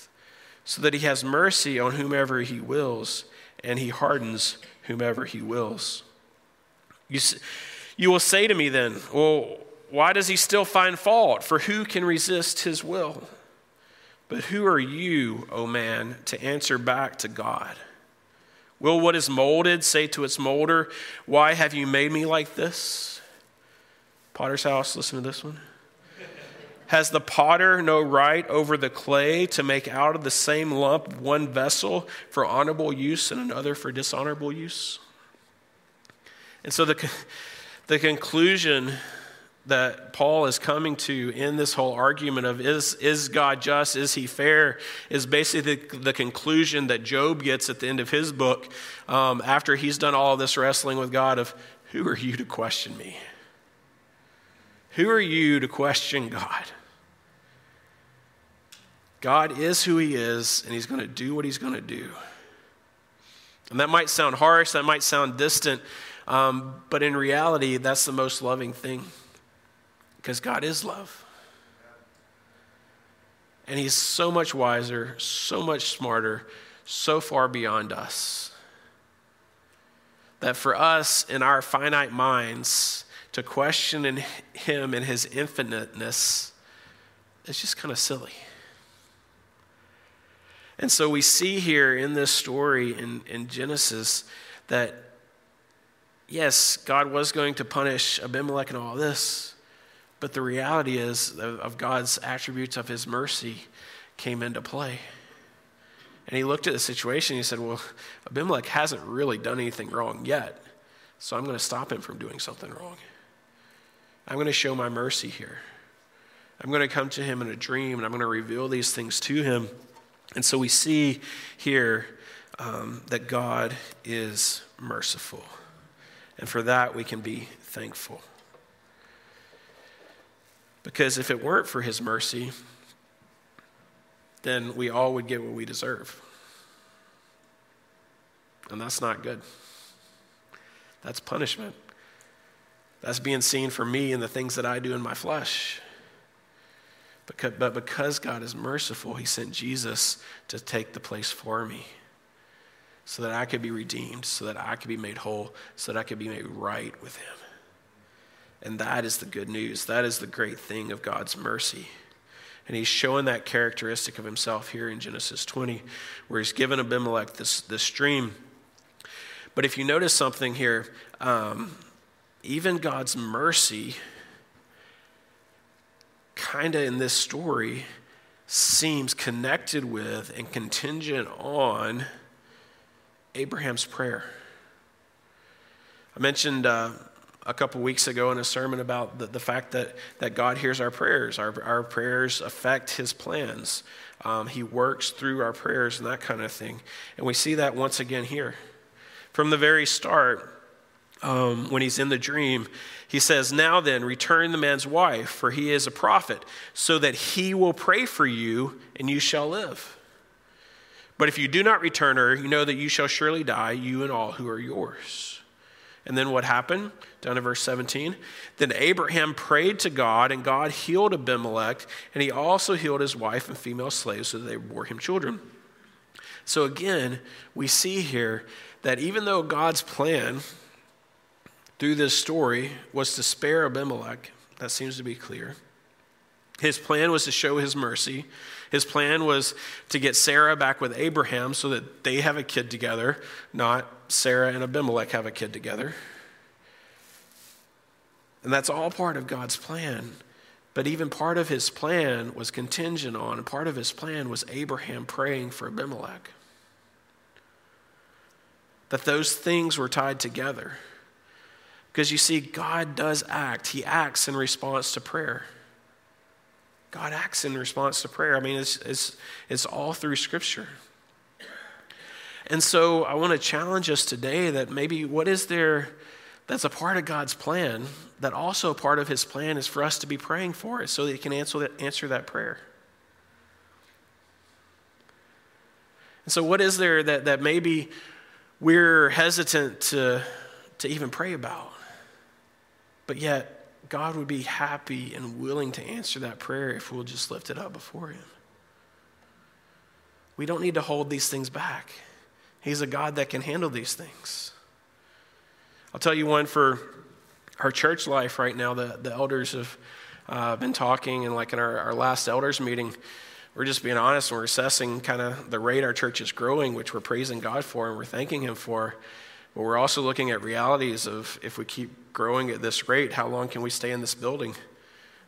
so 0.71 0.81
that 0.81 0.93
he 0.93 1.01
has 1.01 1.21
mercy 1.21 1.81
on 1.81 1.91
whomever 1.95 2.39
he 2.39 2.61
wills, 2.61 3.25
and 3.61 3.77
he 3.77 3.89
hardens 3.89 4.57
whomever 4.83 5.25
he 5.25 5.41
wills. 5.41 6.03
You, 7.09 7.19
you 7.97 8.09
will 8.09 8.21
say 8.21 8.47
to 8.47 8.53
me 8.53 8.69
then, 8.69 8.95
Well, 9.13 9.57
why 9.89 10.13
does 10.13 10.29
he 10.29 10.37
still 10.37 10.63
find 10.63 10.97
fault? 10.97 11.43
For 11.43 11.59
who 11.59 11.83
can 11.83 12.05
resist 12.05 12.61
his 12.61 12.85
will? 12.85 13.23
But 14.29 14.45
who 14.45 14.65
are 14.65 14.79
you, 14.79 15.45
O 15.51 15.63
oh 15.63 15.67
man, 15.67 16.15
to 16.23 16.41
answer 16.41 16.77
back 16.77 17.17
to 17.17 17.27
God? 17.27 17.75
Will 18.79 19.01
what 19.01 19.13
is 19.13 19.29
molded 19.29 19.83
say 19.83 20.07
to 20.07 20.23
its 20.23 20.39
molder, 20.39 20.89
Why 21.25 21.53
have 21.53 21.73
you 21.73 21.85
made 21.85 22.13
me 22.13 22.25
like 22.25 22.55
this? 22.55 23.19
Potter's 24.33 24.63
house, 24.63 24.95
listen 24.95 25.21
to 25.21 25.27
this 25.27 25.43
one. 25.43 25.59
Has 26.91 27.09
the 27.09 27.21
potter 27.21 27.81
no 27.81 28.01
right 28.01 28.45
over 28.49 28.75
the 28.75 28.89
clay 28.89 29.45
to 29.45 29.63
make 29.63 29.87
out 29.87 30.13
of 30.13 30.25
the 30.25 30.29
same 30.29 30.73
lump 30.73 31.21
one 31.21 31.47
vessel 31.47 32.05
for 32.29 32.45
honorable 32.45 32.91
use 32.91 33.31
and 33.31 33.39
another 33.39 33.75
for 33.75 33.93
dishonorable 33.93 34.51
use? 34.51 34.99
And 36.65 36.73
so 36.73 36.83
the, 36.83 37.09
the 37.87 37.97
conclusion 37.97 38.91
that 39.67 40.11
Paul 40.11 40.47
is 40.47 40.59
coming 40.59 40.97
to 40.97 41.29
in 41.29 41.55
this 41.55 41.75
whole 41.75 41.93
argument 41.93 42.45
of 42.45 42.59
is, 42.59 42.95
is 42.95 43.29
God 43.29 43.61
just? 43.61 43.95
Is 43.95 44.15
he 44.15 44.27
fair? 44.27 44.77
Is 45.09 45.25
basically 45.25 45.75
the, 45.75 45.97
the 45.97 46.11
conclusion 46.11 46.87
that 46.87 47.05
Job 47.05 47.41
gets 47.41 47.69
at 47.69 47.79
the 47.79 47.87
end 47.87 48.01
of 48.01 48.09
his 48.09 48.33
book 48.33 48.69
um, 49.07 49.41
after 49.45 49.77
he's 49.77 49.97
done 49.97 50.13
all 50.13 50.35
this 50.35 50.57
wrestling 50.57 50.97
with 50.97 51.13
God 51.13 51.39
of 51.39 51.55
who 51.93 52.05
are 52.05 52.17
you 52.17 52.35
to 52.35 52.43
question 52.43 52.97
me? 52.97 53.15
Who 54.95 55.09
are 55.09 55.21
you 55.21 55.61
to 55.61 55.69
question 55.69 56.27
God? 56.27 56.65
God 59.21 59.57
is 59.57 59.83
who 59.83 59.97
he 59.97 60.15
is, 60.15 60.63
and 60.65 60.73
he's 60.73 60.85
going 60.85 60.99
to 60.99 61.07
do 61.07 61.33
what 61.33 61.45
he's 61.45 61.57
going 61.57 61.73
to 61.73 61.81
do. 61.81 62.09
And 63.69 63.79
that 63.79 63.89
might 63.89 64.09
sound 64.09 64.35
harsh, 64.35 64.71
that 64.71 64.83
might 64.83 65.03
sound 65.03 65.37
distant, 65.37 65.81
um, 66.27 66.81
but 66.89 67.01
in 67.01 67.15
reality, 67.15 67.77
that's 67.77 68.05
the 68.05 68.11
most 68.11 68.41
loving 68.41 68.73
thing 68.73 69.05
because 70.17 70.39
God 70.39 70.63
is 70.63 70.83
love. 70.83 71.25
And 73.67 73.79
He's 73.79 73.93
so 73.93 74.31
much 74.31 74.53
wiser, 74.53 75.15
so 75.17 75.63
much 75.63 75.89
smarter, 75.89 76.47
so 76.85 77.19
far 77.19 77.47
beyond 77.47 77.91
us. 77.91 78.51
That 80.41 80.57
for 80.57 80.75
us, 80.75 81.25
in 81.29 81.41
our 81.41 81.61
finite 81.61 82.11
minds, 82.11 83.05
to 83.31 83.43
question 83.43 84.23
Him 84.53 84.93
and 84.93 85.05
His 85.05 85.25
infiniteness 85.25 86.51
is 87.45 87.59
just 87.59 87.77
kind 87.77 87.91
of 87.91 87.99
silly. 87.99 88.33
And 90.81 90.91
so 90.91 91.07
we 91.07 91.21
see 91.21 91.59
here 91.59 91.95
in 91.95 92.13
this 92.13 92.31
story 92.31 92.97
in, 92.97 93.21
in 93.27 93.47
Genesis 93.47 94.23
that, 94.67 94.95
yes, 96.27 96.75
God 96.77 97.11
was 97.11 97.31
going 97.31 97.53
to 97.55 97.65
punish 97.65 98.19
Abimelech 98.19 98.69
and 98.69 98.77
all 98.79 98.95
this. 98.95 99.53
But 100.19 100.33
the 100.33 100.41
reality 100.41 100.97
is 100.97 101.39
of 101.39 101.77
God's 101.77 102.17
attributes 102.23 102.77
of 102.77 102.87
his 102.87 103.05
mercy 103.05 103.57
came 104.17 104.41
into 104.41 104.61
play. 104.61 104.99
And 106.27 106.37
he 106.37 106.43
looked 106.43 106.67
at 106.67 106.73
the 106.73 106.79
situation 106.79 107.35
and 107.35 107.39
he 107.39 107.43
said, 107.43 107.59
Well, 107.59 107.81
Abimelech 108.29 108.67
hasn't 108.67 109.01
really 109.03 109.37
done 109.37 109.59
anything 109.59 109.89
wrong 109.89 110.25
yet, 110.25 110.63
so 111.19 111.35
I'm 111.35 111.43
going 111.43 111.57
to 111.57 111.63
stop 111.63 111.91
him 111.91 112.01
from 112.01 112.19
doing 112.19 112.39
something 112.39 112.71
wrong. 112.71 112.97
I'm 114.27 114.35
going 114.35 114.45
to 114.45 114.53
show 114.53 114.75
my 114.75 114.89
mercy 114.89 115.27
here. 115.27 115.59
I'm 116.61 116.69
going 116.69 116.87
to 116.87 116.87
come 116.87 117.09
to 117.09 117.23
him 117.23 117.41
in 117.41 117.49
a 117.49 117.55
dream 117.55 117.97
and 117.97 118.05
I'm 118.05 118.11
going 118.11 118.21
to 118.21 118.27
reveal 118.27 118.67
these 118.67 118.93
things 118.93 119.19
to 119.21 119.41
him. 119.41 119.67
And 120.35 120.45
so 120.45 120.57
we 120.57 120.67
see 120.67 121.19
here 121.57 122.05
um, 122.57 123.01
that 123.07 123.27
God 123.27 123.75
is 124.05 124.61
merciful. 124.79 125.43
And 126.37 126.47
for 126.47 126.61
that, 126.63 126.95
we 126.95 127.03
can 127.03 127.21
be 127.21 127.47
thankful. 127.59 128.21
Because 130.83 131.17
if 131.17 131.29
it 131.29 131.43
weren't 131.43 131.67
for 131.67 131.81
his 131.81 132.01
mercy, 132.01 132.51
then 134.41 134.75
we 134.75 134.89
all 134.89 135.13
would 135.13 135.27
get 135.27 135.43
what 135.43 135.53
we 135.53 135.65
deserve. 135.65 136.19
And 138.71 138.79
that's 138.79 139.01
not 139.01 139.21
good. 139.21 139.41
That's 141.03 141.19
punishment. 141.19 141.75
That's 143.01 143.19
being 143.19 143.41
seen 143.41 143.69
for 143.69 143.85
me 143.85 144.13
and 144.13 144.21
the 144.21 144.27
things 144.27 144.55
that 144.55 144.65
I 144.65 144.79
do 144.79 144.93
in 144.93 145.01
my 145.01 145.13
flesh. 145.13 145.81
But 147.25 147.73
because 147.73 148.19
God 148.19 148.43
is 148.43 148.55
merciful, 148.55 149.13
He 149.13 149.25
sent 149.25 149.51
Jesus 149.51 150.17
to 150.47 150.59
take 150.59 150.93
the 150.93 150.99
place 150.99 151.31
for 151.31 151.65
me 151.65 151.85
so 153.05 153.23
that 153.23 153.31
I 153.31 153.45
could 153.45 153.61
be 153.61 153.71
redeemed, 153.71 154.25
so 154.25 154.45
that 154.45 154.57
I 154.57 154.75
could 154.75 154.87
be 154.87 154.97
made 154.97 155.19
whole, 155.19 155.53
so 155.75 155.91
that 155.91 155.99
I 155.99 156.03
could 156.03 156.19
be 156.19 156.29
made 156.29 156.47
right 156.47 156.99
with 157.01 157.17
Him. 157.17 157.35
And 158.63 158.79
that 158.79 159.05
is 159.05 159.17
the 159.17 159.25
good 159.25 159.49
news. 159.49 159.85
That 159.85 160.05
is 160.05 160.19
the 160.19 160.27
great 160.27 160.59
thing 160.59 160.91
of 160.91 161.01
God's 161.01 161.35
mercy. 161.35 161.87
And 162.67 162.77
he's 162.77 162.87
showing 162.87 163.25
that 163.25 163.45
characteristic 163.45 164.19
of 164.19 164.25
himself 164.25 164.69
here 164.69 164.87
in 164.87 164.99
Genesis 164.99 165.45
20, 165.45 165.81
where 166.27 166.39
he's 166.39 166.53
given 166.53 166.79
Abimelech 166.79 167.33
this, 167.33 167.61
this 167.61 167.81
stream. 167.81 168.35
But 169.55 169.65
if 169.65 169.77
you 169.77 169.83
notice 169.83 170.13
something 170.13 170.55
here, 170.55 170.87
um, 171.19 171.75
even 172.43 172.77
God's 172.77 173.17
mercy, 173.17 173.95
kind 176.35 176.75
of 176.75 176.83
in 176.83 176.97
this 176.97 177.13
story, 177.13 177.85
seems 178.47 179.13
connected 179.13 179.85
with 179.85 180.37
and 180.37 180.51
contingent 180.51 181.27
on 181.39 182.05
Abraham's 183.33 183.85
prayer. 183.85 184.25
I 186.15 186.19
mentioned 186.19 186.65
uh, 186.65 186.91
a 187.45 187.53
couple 187.53 187.81
weeks 187.81 188.07
ago 188.07 188.31
in 188.31 188.37
a 188.37 188.43
sermon 188.43 188.79
about 188.79 189.17
the, 189.17 189.25
the 189.25 189.39
fact 189.39 189.71
that, 189.71 189.95
that 190.19 190.35
God 190.35 190.57
hears 190.57 190.81
our 190.81 190.91
prayers. 190.91 191.39
Our, 191.39 191.63
our 191.63 191.83
prayers 191.83 192.41
affect 192.41 192.91
his 192.91 193.13
plans. 193.13 193.83
Um, 194.23 194.47
he 194.47 194.63
works 194.63 195.11
through 195.11 195.41
our 195.41 195.53
prayers 195.53 195.99
and 195.99 196.07
that 196.07 196.19
kind 196.19 196.41
of 196.41 196.51
thing. 196.51 196.81
And 197.17 197.25
we 197.25 197.33
see 197.33 197.55
that 197.55 197.75
once 197.75 197.99
again 197.99 198.25
here. 198.25 198.55
From 199.31 199.49
the 199.49 199.57
very 199.57 199.85
start, 199.85 200.60
um, 201.21 201.69
when 201.69 201.81
he's 201.81 201.99
in 201.99 202.09
the 202.09 202.17
dream, 202.17 202.67
he 203.07 203.19
says, 203.19 203.51
Now 203.53 203.81
then, 203.81 204.03
return 204.03 204.51
the 204.51 204.57
man's 204.57 204.87
wife, 204.87 205.29
for 205.29 205.51
he 205.51 205.71
is 205.71 205.85
a 205.85 205.91
prophet, 205.91 206.43
so 206.73 206.97
that 206.99 207.15
he 207.15 207.53
will 207.53 207.73
pray 207.73 208.05
for 208.05 208.25
you 208.25 208.79
and 208.95 209.09
you 209.09 209.19
shall 209.19 209.49
live. 209.49 209.97
But 211.17 211.29
if 211.29 211.37
you 211.37 211.47
do 211.47 211.61
not 211.61 211.81
return 211.81 212.17
her, 212.17 212.33
you 212.33 212.47
know 212.47 212.65
that 212.65 212.75
you 212.75 212.89
shall 212.89 213.07
surely 213.07 213.43
die, 213.43 213.73
you 213.73 214.01
and 214.01 214.11
all 214.11 214.31
who 214.31 214.47
are 214.47 214.59
yours. 214.59 215.39
And 216.05 216.17
then 216.17 216.31
what 216.31 216.43
happened? 216.43 216.91
Down 217.21 217.37
in 217.37 217.43
verse 217.43 217.61
17. 217.61 218.15
Then 218.57 218.73
Abraham 218.75 219.35
prayed 219.35 219.77
to 219.79 219.91
God, 219.91 220.31
and 220.31 220.43
God 220.43 220.71
healed 220.71 221.13
Abimelech, 221.13 221.85
and 222.15 222.23
he 222.23 222.31
also 222.31 222.73
healed 222.73 223.01
his 223.01 223.15
wife 223.15 223.47
and 223.47 223.57
female 223.57 223.91
slaves 223.91 224.29
so 224.29 224.39
that 224.39 224.45
they 224.45 224.55
bore 224.55 224.85
him 224.85 224.97
children. 224.97 225.39
So 226.43 226.63
again, 226.63 227.19
we 227.53 227.67
see 227.67 228.01
here 228.01 228.45
that 228.81 228.97
even 228.97 229.25
though 229.25 229.43
God's 229.43 229.83
plan 229.83 230.39
through 231.81 231.95
this 231.95 232.15
story 232.15 232.69
was 232.93 233.15
to 233.15 233.23
spare 233.23 233.65
Abimelech, 233.65 234.29
that 234.59 234.69
seems 234.69 234.97
to 234.97 235.03
be 235.03 235.15
clear. 235.15 235.55
His 236.59 236.77
plan 236.77 237.11
was 237.11 237.23
to 237.23 237.31
show 237.31 237.57
his 237.57 237.75
mercy. 237.75 238.25
His 238.69 238.85
plan 238.85 239.25
was 239.25 239.55
to 239.89 239.97
get 239.97 240.15
Sarah 240.15 240.55
back 240.55 240.79
with 240.79 240.95
Abraham 240.95 241.55
so 241.55 241.69
that 241.69 242.03
they 242.03 242.21
have 242.21 242.37
a 242.37 242.43
kid 242.43 242.69
together, 242.69 243.17
not 243.51 243.91
Sarah 244.09 244.49
and 244.53 244.61
Abimelech 244.61 245.09
have 245.09 245.25
a 245.25 245.31
kid 245.31 245.53
together. 245.53 245.95
And 248.43 248.53
that's 248.53 248.69
all 248.69 248.91
part 248.91 249.17
of 249.17 249.25
God's 249.25 249.57
plan. 249.57 250.11
But 250.75 250.85
even 250.85 251.09
part 251.09 251.39
of 251.39 251.49
his 251.49 251.71
plan 251.71 252.35
was 252.35 252.51
contingent 252.51 253.17
on, 253.17 253.39
and 253.39 253.45
part 253.47 253.65
of 253.65 253.75
his 253.75 253.91
plan 253.91 254.29
was 254.29 254.45
Abraham 254.51 255.07
praying 255.07 255.49
for 255.49 255.67
Abimelech. 255.67 256.29
That 258.89 259.03
those 259.03 259.33
things 259.33 259.79
were 259.79 259.89
tied 259.89 260.19
together. 260.19 260.73
Because 261.91 262.11
you 262.11 262.17
see, 262.17 262.39
God 262.39 262.95
does 262.95 263.23
act, 263.27 263.67
He 263.67 263.83
acts 263.83 264.27
in 264.27 264.35
response 264.35 264.93
to 264.93 265.01
prayer. 265.01 265.43
God 266.91 267.13
acts 267.13 267.45
in 267.45 267.57
response 267.57 268.01
to 268.01 268.09
prayer. 268.09 268.35
I 268.35 268.41
mean, 268.41 268.59
it's, 268.59 268.77
it's, 268.77 269.15
it's 269.49 269.65
all 269.65 269.93
through 269.93 270.17
Scripture. 270.17 270.67
And 272.47 272.61
so 272.61 273.05
I 273.05 273.13
want 273.13 273.31
to 273.31 273.39
challenge 273.39 273.89
us 273.89 274.05
today 274.05 274.49
that 274.51 274.69
maybe 274.69 275.05
what 275.05 275.27
is 275.27 275.45
there 275.45 275.89
that's 276.47 276.65
a 276.65 276.69
part 276.69 276.97
of 276.97 277.05
God's 277.05 277.33
plan, 277.33 277.85
that 278.19 278.33
also 278.33 278.73
part 278.73 278.99
of 278.99 279.07
His 279.07 279.23
plan 279.23 279.57
is 279.57 279.67
for 279.67 279.83
us 279.83 279.99
to 279.99 280.07
be 280.07 280.17
praying 280.17 280.51
for 280.51 280.81
it 280.81 280.89
so 280.89 281.05
that 281.05 281.13
He 281.13 281.17
can 281.17 281.31
answer 281.31 281.59
that, 281.59 281.81
answer 281.81 282.09
that 282.09 282.27
prayer. 282.27 282.57
And 286.25 286.33
so, 286.33 286.43
what 286.43 286.59
is 286.59 286.77
there 286.77 287.01
that, 287.03 287.25
that 287.25 287.41
maybe 287.41 287.89
we're 288.59 289.09
hesitant 289.09 289.79
to, 289.81 290.23
to 290.79 290.89
even 290.89 291.09
pray 291.09 291.31
about? 291.31 291.71
But 293.07 293.17
yet, 293.17 293.61
God 293.89 294.15
would 294.15 294.27
be 294.27 294.43
happy 294.43 295.13
and 295.15 295.41
willing 295.41 295.71
to 295.73 295.83
answer 295.83 296.19
that 296.19 296.39
prayer 296.39 296.69
if 296.69 296.91
we'll 296.91 297.03
just 297.03 297.31
lift 297.31 297.49
it 297.49 297.57
up 297.57 297.73
before 297.73 298.09
Him. 298.09 298.23
We 300.37 300.45
don't 300.45 300.61
need 300.61 300.75
to 300.75 300.81
hold 300.81 301.09
these 301.09 301.29
things 301.29 301.49
back. 301.49 301.91
He's 302.61 302.81
a 302.81 302.87
God 302.87 303.15
that 303.15 303.29
can 303.29 303.41
handle 303.41 303.69
these 303.69 303.93
things. 303.93 304.51
I'll 305.93 305.99
tell 305.99 306.13
you 306.13 306.25
one 306.25 306.45
for 306.45 306.79
our 307.59 307.71
church 307.71 308.07
life 308.07 308.39
right 308.39 308.55
now. 308.55 308.73
The, 308.73 308.97
the 309.01 309.11
elders 309.11 309.51
have 309.51 309.77
uh, 310.29 310.55
been 310.55 310.73
talking, 310.73 311.25
and 311.25 311.35
like 311.35 311.53
in 311.53 311.59
our, 311.59 311.77
our 311.79 311.93
last 311.93 312.27
elders 312.27 312.61
meeting, 312.61 312.95
we're 313.55 313.65
just 313.65 313.83
being 313.83 313.97
honest 313.97 314.31
and 314.31 314.37
we're 314.37 314.45
assessing 314.45 315.01
kind 315.01 315.21
of 315.21 315.51
the 315.51 315.59
rate 315.59 315.83
our 315.83 315.91
church 315.91 316.21
is 316.21 316.31
growing, 316.31 316.73
which 316.73 316.93
we're 316.93 317.01
praising 317.01 317.39
God 317.39 317.65
for 317.65 317.89
and 317.89 317.97
we're 317.97 318.05
thanking 318.05 318.43
Him 318.43 318.55
for. 318.55 318.95
But 319.55 319.63
we're 319.63 319.77
also 319.77 320.01
looking 320.01 320.31
at 320.31 320.41
realities 320.41 321.07
of 321.07 321.39
if 321.43 321.57
we 321.57 321.65
keep 321.65 322.13
growing 322.13 322.49
at 322.51 322.61
this 322.61 322.87
rate, 322.87 323.13
how 323.13 323.27
long 323.27 323.47
can 323.47 323.61
we 323.61 323.69
stay 323.69 323.91
in 323.91 324.01
this 324.01 324.15
building? 324.15 324.55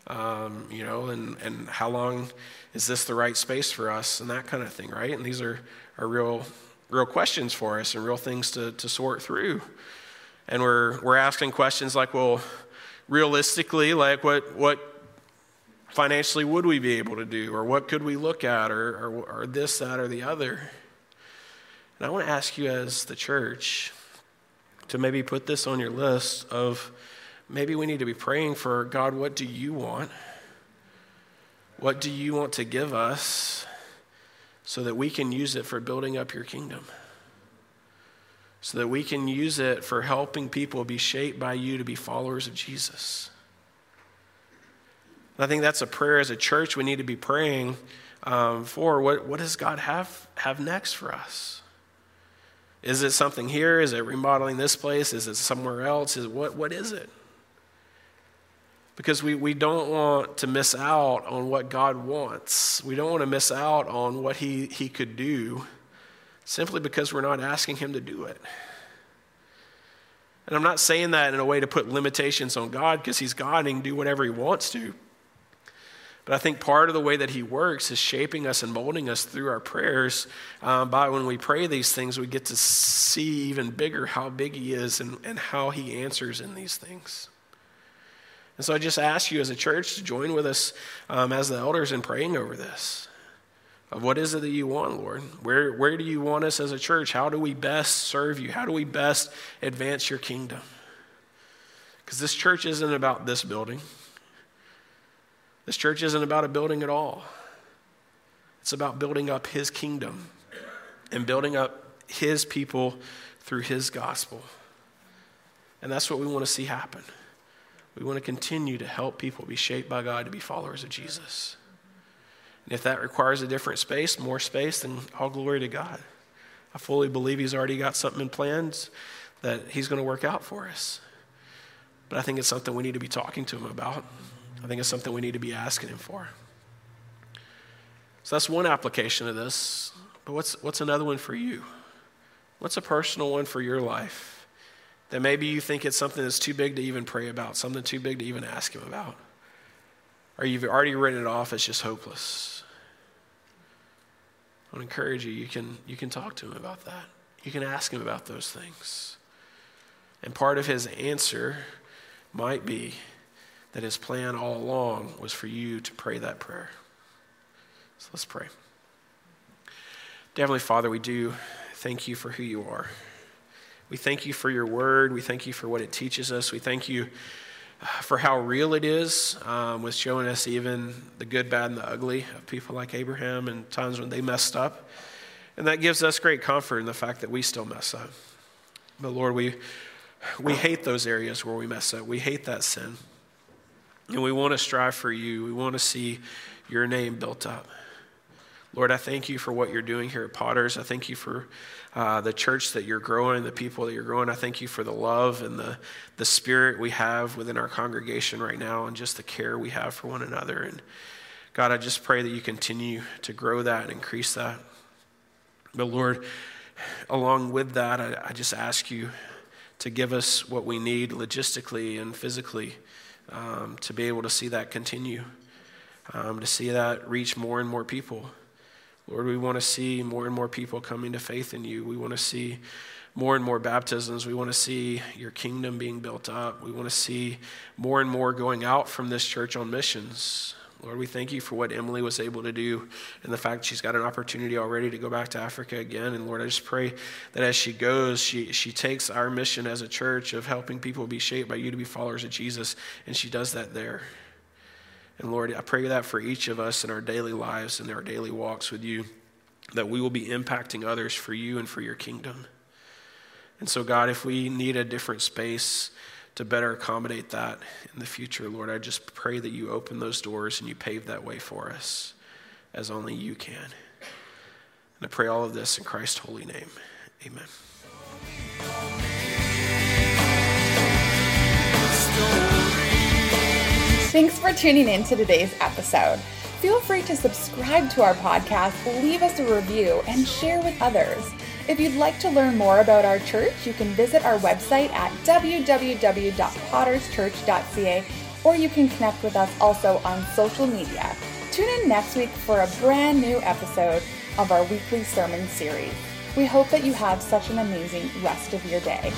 Um, 0.07 0.67
you 0.71 0.83
know, 0.83 1.07
and, 1.07 1.37
and 1.41 1.67
how 1.69 1.89
long 1.89 2.29
is 2.73 2.87
this 2.87 3.05
the 3.05 3.15
right 3.15 3.35
space 3.35 3.71
for 3.71 3.89
us 3.89 4.19
and 4.19 4.29
that 4.29 4.47
kind 4.47 4.63
of 4.63 4.71
thing, 4.71 4.89
right? 4.89 5.11
And 5.11 5.25
these 5.25 5.41
are, 5.41 5.59
are 5.97 6.07
real, 6.07 6.45
real 6.89 7.05
questions 7.05 7.53
for 7.53 7.79
us 7.79 7.95
and 7.95 8.05
real 8.05 8.17
things 8.17 8.51
to, 8.51 8.71
to 8.73 8.89
sort 8.89 9.21
through. 9.21 9.61
And 10.47 10.61
we're, 10.61 11.01
we're 11.01 11.17
asking 11.17 11.51
questions 11.51 11.95
like, 11.95 12.13
well, 12.13 12.41
realistically, 13.07 13.93
like 13.93 14.23
what, 14.23 14.55
what 14.55 14.79
financially 15.89 16.43
would 16.43 16.65
we 16.65 16.79
be 16.79 16.97
able 16.97 17.15
to 17.17 17.25
do? 17.25 17.55
Or 17.55 17.63
what 17.63 17.87
could 17.87 18.03
we 18.03 18.17
look 18.17 18.43
at? 18.43 18.71
Or, 18.71 18.97
or, 18.97 19.41
or 19.41 19.47
this, 19.47 19.79
that, 19.79 19.99
or 19.99 20.07
the 20.07 20.23
other? 20.23 20.69
And 21.99 22.07
I 22.07 22.09
want 22.09 22.25
to 22.25 22.31
ask 22.31 22.57
you 22.57 22.69
as 22.69 23.05
the 23.05 23.15
church 23.15 23.93
to 24.89 24.97
maybe 24.97 25.23
put 25.23 25.45
this 25.45 25.67
on 25.67 25.79
your 25.79 25.89
list 25.89 26.47
of 26.49 26.91
maybe 27.49 27.75
we 27.75 27.85
need 27.85 27.99
to 27.99 28.05
be 28.05 28.13
praying 28.13 28.55
for 28.55 28.83
God, 28.85 29.13
what 29.13 29.35
do 29.35 29.45
you 29.45 29.73
want? 29.73 30.11
What 31.77 31.99
do 31.99 32.09
you 32.09 32.33
want 32.33 32.53
to 32.53 32.63
give 32.63 32.93
us 32.93 33.65
so 34.63 34.83
that 34.83 34.95
we 34.95 35.09
can 35.09 35.31
use 35.31 35.55
it 35.55 35.65
for 35.65 35.79
building 35.79 36.17
up 36.17 36.33
your 36.33 36.43
kingdom? 36.43 36.85
So 38.61 38.77
that 38.77 38.87
we 38.87 39.03
can 39.03 39.27
use 39.27 39.59
it 39.59 39.83
for 39.83 40.03
helping 40.03 40.47
people 40.47 40.85
be 40.85 40.97
shaped 40.97 41.39
by 41.39 41.53
you 41.53 41.77
to 41.77 41.83
be 41.83 41.95
followers 41.95 42.47
of 42.47 42.53
Jesus. 42.53 43.29
I 45.37 45.47
think 45.47 45.61
that's 45.61 45.81
a 45.81 45.87
prayer 45.87 46.19
as 46.19 46.29
a 46.29 46.35
church 46.35 46.77
we 46.77 46.83
need 46.83 46.97
to 46.97 47.03
be 47.03 47.15
praying 47.15 47.75
um, 48.23 48.65
for. 48.65 49.01
What, 49.01 49.27
what 49.27 49.39
does 49.39 49.55
God 49.55 49.79
have, 49.79 50.27
have 50.35 50.59
next 50.59 50.93
for 50.93 51.13
us? 51.13 51.62
Is 52.83 53.01
it 53.01 53.11
something 53.11 53.49
here? 53.49 53.79
Is 53.79 53.93
it 53.93 54.05
remodeling 54.05 54.57
this 54.57 54.75
place? 54.75 55.13
Is 55.13 55.27
it 55.27 55.35
somewhere 55.35 55.87
else? 55.87 56.17
Is 56.17 56.27
what, 56.27 56.55
what 56.55 56.73
is 56.73 56.91
it? 56.91 57.09
Because 58.95 59.23
we, 59.23 59.33
we 59.33 59.53
don't 59.53 59.89
want 59.89 60.37
to 60.37 60.47
miss 60.47 60.75
out 60.75 61.25
on 61.25 61.49
what 61.49 61.69
God 61.69 61.95
wants. 61.95 62.83
We 62.83 62.95
don't 62.95 63.09
want 63.09 63.21
to 63.21 63.27
miss 63.27 63.51
out 63.51 63.87
on 63.87 64.21
what 64.21 64.35
he, 64.35 64.67
he 64.67 64.89
could 64.89 65.15
do 65.15 65.65
simply 66.45 66.79
because 66.79 67.13
we're 67.13 67.21
not 67.21 67.39
asking 67.39 67.77
Him 67.77 67.93
to 67.93 68.01
do 68.01 68.25
it. 68.25 68.37
And 70.47 70.55
I'm 70.55 70.63
not 70.63 70.79
saying 70.79 71.11
that 71.11 71.33
in 71.33 71.39
a 71.39 71.45
way 71.45 71.59
to 71.59 71.67
put 71.67 71.87
limitations 71.87 72.57
on 72.57 72.69
God 72.69 72.99
because 72.99 73.17
He's 73.17 73.33
God 73.33 73.59
and 73.59 73.67
He 73.67 73.73
can 73.75 73.81
do 73.81 73.95
whatever 73.95 74.23
He 74.23 74.29
wants 74.29 74.69
to. 74.71 74.93
But 76.25 76.35
I 76.35 76.37
think 76.37 76.61
part 76.61 76.89
of 76.89 76.93
the 76.93 77.01
way 77.01 77.17
that 77.17 77.31
He 77.31 77.43
works 77.43 77.91
is 77.91 77.99
shaping 77.99 78.47
us 78.47 78.63
and 78.63 78.71
molding 78.71 79.09
us 79.09 79.25
through 79.25 79.49
our 79.49 79.59
prayers. 79.59 80.27
Um, 80.61 80.89
by 80.89 81.09
when 81.09 81.25
we 81.25 81.37
pray 81.37 81.67
these 81.67 81.91
things, 81.91 82.17
we 82.17 82.27
get 82.27 82.45
to 82.45 82.55
see 82.55 83.49
even 83.49 83.71
bigger 83.71 84.05
how 84.05 84.29
big 84.29 84.55
He 84.55 84.73
is 84.73 85.01
and, 85.01 85.17
and 85.25 85.37
how 85.37 85.71
He 85.71 86.01
answers 86.01 86.39
in 86.39 86.55
these 86.55 86.77
things. 86.77 87.27
And 88.57 88.65
so 88.65 88.73
I 88.73 88.77
just 88.77 88.99
ask 88.99 89.31
you 89.31 89.41
as 89.41 89.49
a 89.49 89.55
church 89.55 89.95
to 89.95 90.03
join 90.03 90.33
with 90.33 90.45
us 90.45 90.73
um, 91.09 91.33
as 91.33 91.49
the 91.49 91.57
elders 91.57 91.91
in 91.91 92.01
praying 92.01 92.37
over 92.37 92.55
this. 92.55 93.07
Of 93.91 94.01
what 94.01 94.17
is 94.17 94.33
it 94.33 94.41
that 94.41 94.49
you 94.49 94.65
want, 94.65 94.97
Lord? 94.97 95.21
Where, 95.43 95.73
where 95.73 95.97
do 95.97 96.03
you 96.03 96.21
want 96.21 96.45
us 96.45 96.59
as 96.59 96.71
a 96.71 96.79
church? 96.79 97.11
How 97.13 97.29
do 97.29 97.37
we 97.37 97.53
best 97.53 97.95
serve 97.95 98.39
you? 98.39 98.51
How 98.51 98.65
do 98.65 98.71
we 98.71 98.85
best 98.85 99.29
advance 99.61 100.09
your 100.09 100.19
kingdom? 100.19 100.61
Because 102.03 102.19
this 102.19 102.33
church 102.33 102.65
isn't 102.65 102.93
about 102.93 103.25
this 103.25 103.43
building. 103.43 103.81
This 105.65 105.77
church 105.77 106.03
isn't 106.03 106.23
about 106.23 106.43
a 106.43 106.47
building 106.47 106.83
at 106.83 106.89
all. 106.89 107.23
It's 108.61 108.73
about 108.73 108.99
building 108.99 109.29
up 109.29 109.47
His 109.47 109.69
kingdom 109.69 110.29
and 111.11 111.25
building 111.25 111.55
up 111.55 111.85
His 112.07 112.45
people 112.45 112.95
through 113.41 113.61
His 113.61 113.89
gospel. 113.89 114.41
And 115.81 115.91
that's 115.91 116.09
what 116.09 116.19
we 116.19 116.25
want 116.25 116.45
to 116.45 116.51
see 116.51 116.65
happen. 116.65 117.03
We 117.95 118.05
want 118.05 118.17
to 118.17 118.21
continue 118.21 118.77
to 118.77 118.87
help 118.87 119.19
people 119.19 119.45
be 119.45 119.55
shaped 119.55 119.89
by 119.89 120.01
God 120.01 120.25
to 120.25 120.31
be 120.31 120.39
followers 120.39 120.83
of 120.83 120.89
Jesus. 120.89 121.57
And 122.65 122.73
if 122.73 122.83
that 122.83 123.01
requires 123.01 123.41
a 123.41 123.47
different 123.47 123.79
space, 123.79 124.17
more 124.17 124.39
space, 124.39 124.81
then 124.81 124.99
all 125.19 125.29
glory 125.29 125.59
to 125.59 125.67
God. 125.67 125.99
I 126.73 126.77
fully 126.77 127.09
believe 127.09 127.39
He's 127.39 127.53
already 127.53 127.77
got 127.77 127.95
something 127.95 128.21
in 128.21 128.29
plans 128.29 128.89
that 129.41 129.69
He's 129.69 129.87
going 129.87 129.99
to 129.99 130.03
work 130.03 130.23
out 130.23 130.43
for 130.43 130.67
us. 130.67 131.01
But 132.09 132.17
I 132.17 132.21
think 132.21 132.39
it's 132.39 132.47
something 132.47 132.73
we 132.73 132.83
need 132.83 132.93
to 132.93 132.99
be 132.99 133.07
talking 133.07 133.45
to 133.45 133.57
Him 133.57 133.65
about. 133.65 134.05
I 134.63 134.67
think 134.67 134.79
it's 134.79 134.87
something 134.87 135.11
we 135.11 135.21
need 135.21 135.33
to 135.33 135.39
be 135.39 135.53
asking 135.53 135.89
Him 135.89 135.97
for. 135.97 136.29
So 138.23 138.35
that's 138.35 138.49
one 138.49 138.65
application 138.65 139.27
of 139.27 139.35
this. 139.35 139.91
But 140.25 140.33
what's, 140.33 140.61
what's 140.63 140.79
another 140.79 141.03
one 141.03 141.17
for 141.17 141.35
you? 141.35 141.63
What's 142.59 142.77
a 142.77 142.81
personal 142.81 143.31
one 143.31 143.43
for 143.43 143.61
your 143.61 143.81
life? 143.81 144.47
That 145.09 145.19
maybe 145.19 145.47
you 145.47 145.59
think 145.59 145.83
it's 145.83 145.97
something 145.97 146.23
that's 146.23 146.39
too 146.39 146.53
big 146.53 146.77
to 146.77 146.81
even 146.81 147.03
pray 147.03 147.27
about, 147.27 147.57
something 147.57 147.83
too 147.83 147.99
big 147.99 148.19
to 148.19 148.25
even 148.25 148.45
ask 148.45 148.73
Him 148.73 148.83
about. 148.87 149.15
Or 150.37 150.45
you've 150.45 150.63
already 150.63 150.95
written 150.95 151.19
it 151.19 151.27
off 151.27 151.51
as 151.51 151.65
just 151.65 151.81
hopeless. 151.81 152.63
I 154.71 154.77
would 154.77 154.81
encourage 154.81 155.25
you, 155.25 155.33
you 155.33 155.47
can, 155.47 155.77
you 155.85 155.97
can 155.97 156.09
talk 156.09 156.35
to 156.37 156.45
Him 156.45 156.53
about 156.53 156.85
that. 156.85 157.03
You 157.43 157.51
can 157.51 157.63
ask 157.63 157.91
Him 157.91 158.01
about 158.01 158.27
those 158.27 158.49
things. 158.49 159.17
And 160.23 160.33
part 160.33 160.57
of 160.57 160.67
His 160.67 160.87
answer 160.87 161.57
might 162.31 162.65
be 162.65 162.93
that 163.73 163.83
his 163.83 163.97
plan 163.97 164.35
all 164.35 164.55
along 164.55 165.15
was 165.19 165.33
for 165.33 165.47
you 165.47 165.81
to 165.81 165.91
pray 165.93 166.19
that 166.19 166.39
prayer. 166.39 166.69
So 167.97 168.09
let's 168.13 168.25
pray. 168.25 168.47
Heavenly 170.37 170.59
Father, 170.59 170.89
we 170.89 170.99
do 170.99 171.33
thank 171.75 172.07
you 172.07 172.15
for 172.15 172.31
who 172.31 172.43
you 172.43 172.63
are. 172.63 172.87
We 173.89 173.97
thank 173.97 174.25
you 174.25 174.33
for 174.33 174.49
your 174.49 174.65
word. 174.65 175.13
We 175.13 175.21
thank 175.21 175.45
you 175.45 175.53
for 175.53 175.67
what 175.67 175.81
it 175.81 175.91
teaches 175.91 176.31
us. 176.31 176.51
We 176.51 176.59
thank 176.59 176.89
you 176.89 177.09
uh, 177.81 177.85
for 178.01 178.17
how 178.17 178.39
real 178.39 178.73
it 178.73 178.83
is 178.83 179.37
um, 179.45 179.83
with 179.83 179.93
showing 179.93 180.27
us 180.27 180.47
even 180.47 180.95
the 181.17 181.25
good, 181.25 181.49
bad, 181.49 181.71
and 181.71 181.77
the 181.77 181.87
ugly 181.87 182.25
of 182.35 182.47
people 182.47 182.75
like 182.75 182.93
Abraham 182.93 183.47
and 183.47 183.69
times 183.69 183.99
when 183.99 184.09
they 184.09 184.21
messed 184.21 184.55
up. 184.55 184.89
And 185.57 185.67
that 185.67 185.81
gives 185.81 186.01
us 186.01 186.17
great 186.17 186.41
comfort 186.41 186.79
in 186.79 186.85
the 186.85 186.93
fact 186.93 187.21
that 187.21 187.29
we 187.29 187.41
still 187.41 187.65
mess 187.65 187.93
up. 187.93 188.09
But 188.99 189.09
Lord, 189.09 189.35
we, 189.35 189.55
we 190.39 190.53
hate 190.53 190.83
those 190.83 191.05
areas 191.05 191.45
where 191.45 191.55
we 191.55 191.67
mess 191.67 191.93
up. 191.93 192.07
We 192.07 192.19
hate 192.19 192.45
that 192.45 192.63
sin. 192.63 192.97
And 194.09 194.21
we 194.21 194.31
want 194.31 194.51
to 194.51 194.57
strive 194.57 194.95
for 194.95 195.11
you. 195.11 195.43
We 195.43 195.53
want 195.53 195.73
to 195.73 195.79
see 195.79 196.19
your 196.69 196.87
name 196.87 197.15
built 197.15 197.45
up. 197.45 197.67
Lord, 198.75 198.91
I 198.91 198.97
thank 198.97 199.29
you 199.29 199.37
for 199.37 199.53
what 199.53 199.69
you're 199.69 199.83
doing 199.83 200.09
here 200.09 200.23
at 200.23 200.33
Potters. 200.33 200.77
I 200.77 200.83
thank 200.83 201.07
you 201.07 201.15
for 201.15 201.47
uh, 201.93 202.21
the 202.21 202.33
church 202.33 202.73
that 202.73 202.85
you're 202.85 202.99
growing, 202.99 203.43
the 203.43 203.51
people 203.51 203.85
that 203.85 203.93
you're 203.93 204.03
growing. 204.03 204.29
I 204.29 204.33
thank 204.33 204.61
you 204.61 204.67
for 204.67 204.83
the 204.83 204.91
love 204.91 205.43
and 205.43 205.59
the, 205.59 205.77
the 206.17 206.25
spirit 206.25 206.79
we 206.79 206.89
have 206.89 207.37
within 207.37 207.55
our 207.55 207.67
congregation 207.67 208.41
right 208.41 208.57
now 208.57 208.87
and 208.87 208.95
just 208.97 209.17
the 209.17 209.23
care 209.23 209.59
we 209.59 209.69
have 209.69 209.93
for 209.93 210.07
one 210.07 210.23
another. 210.23 210.63
And 210.63 210.81
God, 211.53 211.71
I 211.71 211.77
just 211.77 212.03
pray 212.03 212.23
that 212.23 212.29
you 212.29 212.41
continue 212.41 213.03
to 213.21 213.31
grow 213.31 213.61
that 213.61 213.83
and 213.83 213.91
increase 213.91 214.33
that. 214.33 214.57
But 215.75 215.85
Lord, 215.85 216.25
along 217.11 217.51
with 217.51 217.73
that, 217.73 218.01
I, 218.01 218.29
I 218.29 218.33
just 218.33 218.55
ask 218.55 218.89
you 218.89 219.11
to 219.79 219.91
give 219.91 220.13
us 220.13 220.49
what 220.49 220.65
we 220.65 220.79
need 220.79 221.11
logistically 221.11 222.01
and 222.01 222.15
physically 222.15 222.75
um, 223.29 223.77
to 223.81 223.93
be 223.93 224.03
able 224.03 224.21
to 224.23 224.29
see 224.29 224.47
that 224.49 224.71
continue, 224.71 225.23
um, 226.13 226.39
to 226.39 226.45
see 226.45 226.69
that 226.69 227.09
reach 227.09 227.37
more 227.37 227.59
and 227.59 227.69
more 227.69 227.83
people. 227.83 228.29
Lord, 229.07 229.25
we 229.25 229.37
want 229.37 229.55
to 229.55 229.61
see 229.61 230.01
more 230.01 230.25
and 230.25 230.33
more 230.33 230.47
people 230.47 230.79
coming 230.79 231.11
to 231.13 231.19
faith 231.19 231.53
in 231.53 231.65
you. 231.65 231.83
We 231.83 231.97
want 231.97 232.11
to 232.11 232.17
see 232.17 232.59
more 233.15 233.35
and 233.35 233.43
more 233.43 233.59
baptisms. 233.59 234.25
We 234.25 234.33
want 234.33 234.49
to 234.49 234.53
see 234.53 235.01
your 235.15 235.31
kingdom 235.31 235.77
being 235.77 235.99
built 235.99 236.29
up. 236.29 236.63
We 236.63 236.71
want 236.71 236.89
to 236.89 236.95
see 236.95 237.37
more 237.77 238.01
and 238.01 238.09
more 238.09 238.33
going 238.33 238.63
out 238.63 238.87
from 238.87 239.09
this 239.09 239.25
church 239.25 239.55
on 239.55 239.69
missions. 239.69 240.55
Lord, 240.83 240.97
we 240.97 241.05
thank 241.05 241.31
you 241.31 241.39
for 241.39 241.55
what 241.55 241.71
Emily 241.71 242.01
was 242.01 242.19
able 242.19 242.43
to 242.43 242.51
do 242.51 242.89
and 243.23 243.31
the 243.31 243.37
fact 243.37 243.63
she's 243.63 243.79
got 243.79 243.95
an 243.95 244.01
opportunity 244.01 244.57
already 244.57 244.89
to 244.89 244.97
go 244.97 245.09
back 245.09 245.29
to 245.29 245.39
Africa 245.39 245.77
again. 245.77 246.13
And 246.13 246.27
Lord, 246.27 246.41
I 246.41 246.45
just 246.45 246.65
pray 246.65 246.93
that 247.31 247.43
as 247.43 247.55
she 247.55 247.71
goes, 247.71 248.19
she, 248.19 248.51
she 248.51 248.73
takes 248.73 249.09
our 249.09 249.29
mission 249.29 249.65
as 249.65 249.81
a 249.81 249.87
church 249.87 250.33
of 250.33 250.45
helping 250.45 250.79
people 250.79 251.07
be 251.07 251.19
shaped 251.19 251.47
by 251.47 251.55
you 251.55 251.71
to 251.71 251.77
be 251.77 251.85
followers 251.85 252.25
of 252.25 252.31
Jesus, 252.31 252.75
and 253.07 253.15
she 253.15 253.29
does 253.29 253.53
that 253.53 253.73
there. 253.73 254.01
And 255.19 255.31
Lord, 255.31 255.53
I 255.53 255.61
pray 255.61 255.87
that 255.87 256.03
for 256.03 256.19
each 256.19 256.49
of 256.49 256.59
us 256.59 256.83
in 256.83 256.89
our 256.89 257.01
daily 257.01 257.33
lives 257.33 257.79
and 257.79 257.89
our 257.89 258.01
daily 258.01 258.31
walks 258.31 258.69
with 258.69 258.83
you, 258.83 259.05
that 259.75 259.87
we 259.87 260.01
will 260.01 260.09
be 260.09 260.27
impacting 260.27 260.85
others 260.85 261.13
for 261.13 261.33
you 261.33 261.59
and 261.59 261.69
for 261.69 261.79
your 261.79 261.95
kingdom. 261.95 262.45
And 263.61 263.69
so, 263.69 263.83
God, 263.85 264.09
if 264.09 264.25
we 264.25 264.49
need 264.49 264.75
a 264.75 264.83
different 264.83 265.21
space, 265.21 265.91
to 266.35 266.45
better 266.45 266.71
accommodate 266.71 267.29
that 267.29 267.59
in 267.93 267.99
the 267.99 268.05
future, 268.05 268.49
Lord, 268.49 268.69
I 268.69 268.77
just 268.77 269.13
pray 269.13 269.39
that 269.39 269.51
you 269.51 269.69
open 269.69 269.99
those 269.99 270.21
doors 270.21 270.59
and 270.59 270.67
you 270.67 270.75
pave 270.75 271.05
that 271.05 271.23
way 271.23 271.39
for 271.39 271.71
us 271.71 272.13
as 272.73 272.89
only 272.89 273.13
you 273.13 273.35
can. 273.35 273.69
And 274.99 275.03
I 275.03 275.07
pray 275.07 275.27
all 275.27 275.43
of 275.43 275.53
this 275.53 275.77
in 275.77 275.83
Christ's 275.83 276.19
holy 276.19 276.45
name. 276.45 276.69
Amen. 277.25 277.43
Thanks 284.11 284.37
for 284.37 284.53
tuning 284.53 284.87
in 284.87 285.03
to 285.05 285.15
today's 285.15 285.53
episode. 285.59 286.19
Feel 286.61 286.79
free 286.79 287.01
to 287.03 287.15
subscribe 287.15 287.89
to 287.91 288.03
our 288.03 288.13
podcast, 288.15 288.85
leave 289.01 289.21
us 289.21 289.39
a 289.39 289.55
review, 289.55 290.01
and 290.07 290.27
share 290.27 290.61
with 290.61 290.79
others. 290.81 291.31
If 291.65 291.79
you'd 291.79 291.95
like 291.95 292.19
to 292.19 292.29
learn 292.29 292.57
more 292.57 292.81
about 292.81 293.05
our 293.05 293.19
church, 293.19 293.53
you 293.65 293.71
can 293.73 293.87
visit 293.89 294.25
our 294.25 294.37
website 294.39 294.89
at 294.91 295.13
www.potterschurch.ca 295.23 298.05
or 298.43 298.57
you 298.57 298.67
can 298.67 298.89
connect 298.89 299.23
with 299.23 299.37
us 299.37 299.49
also 299.61 300.01
on 300.03 300.25
social 300.35 300.67
media. 300.67 301.15
Tune 301.51 301.69
in 301.81 301.87
next 301.87 302.17
week 302.17 302.27
for 302.29 302.59
a 302.59 302.67
brand 302.81 303.21
new 303.21 303.39
episode 303.41 304.03
of 304.37 304.51
our 304.51 304.65
weekly 304.65 305.05
sermon 305.05 305.47
series. 305.47 305.93
We 306.35 306.45
hope 306.45 306.67
that 306.69 306.83
you 306.83 306.91
have 306.93 307.21
such 307.21 307.49
an 307.49 307.59
amazing 307.59 308.09
rest 308.21 308.53
of 308.53 308.69
your 308.69 308.81
day. 308.81 309.13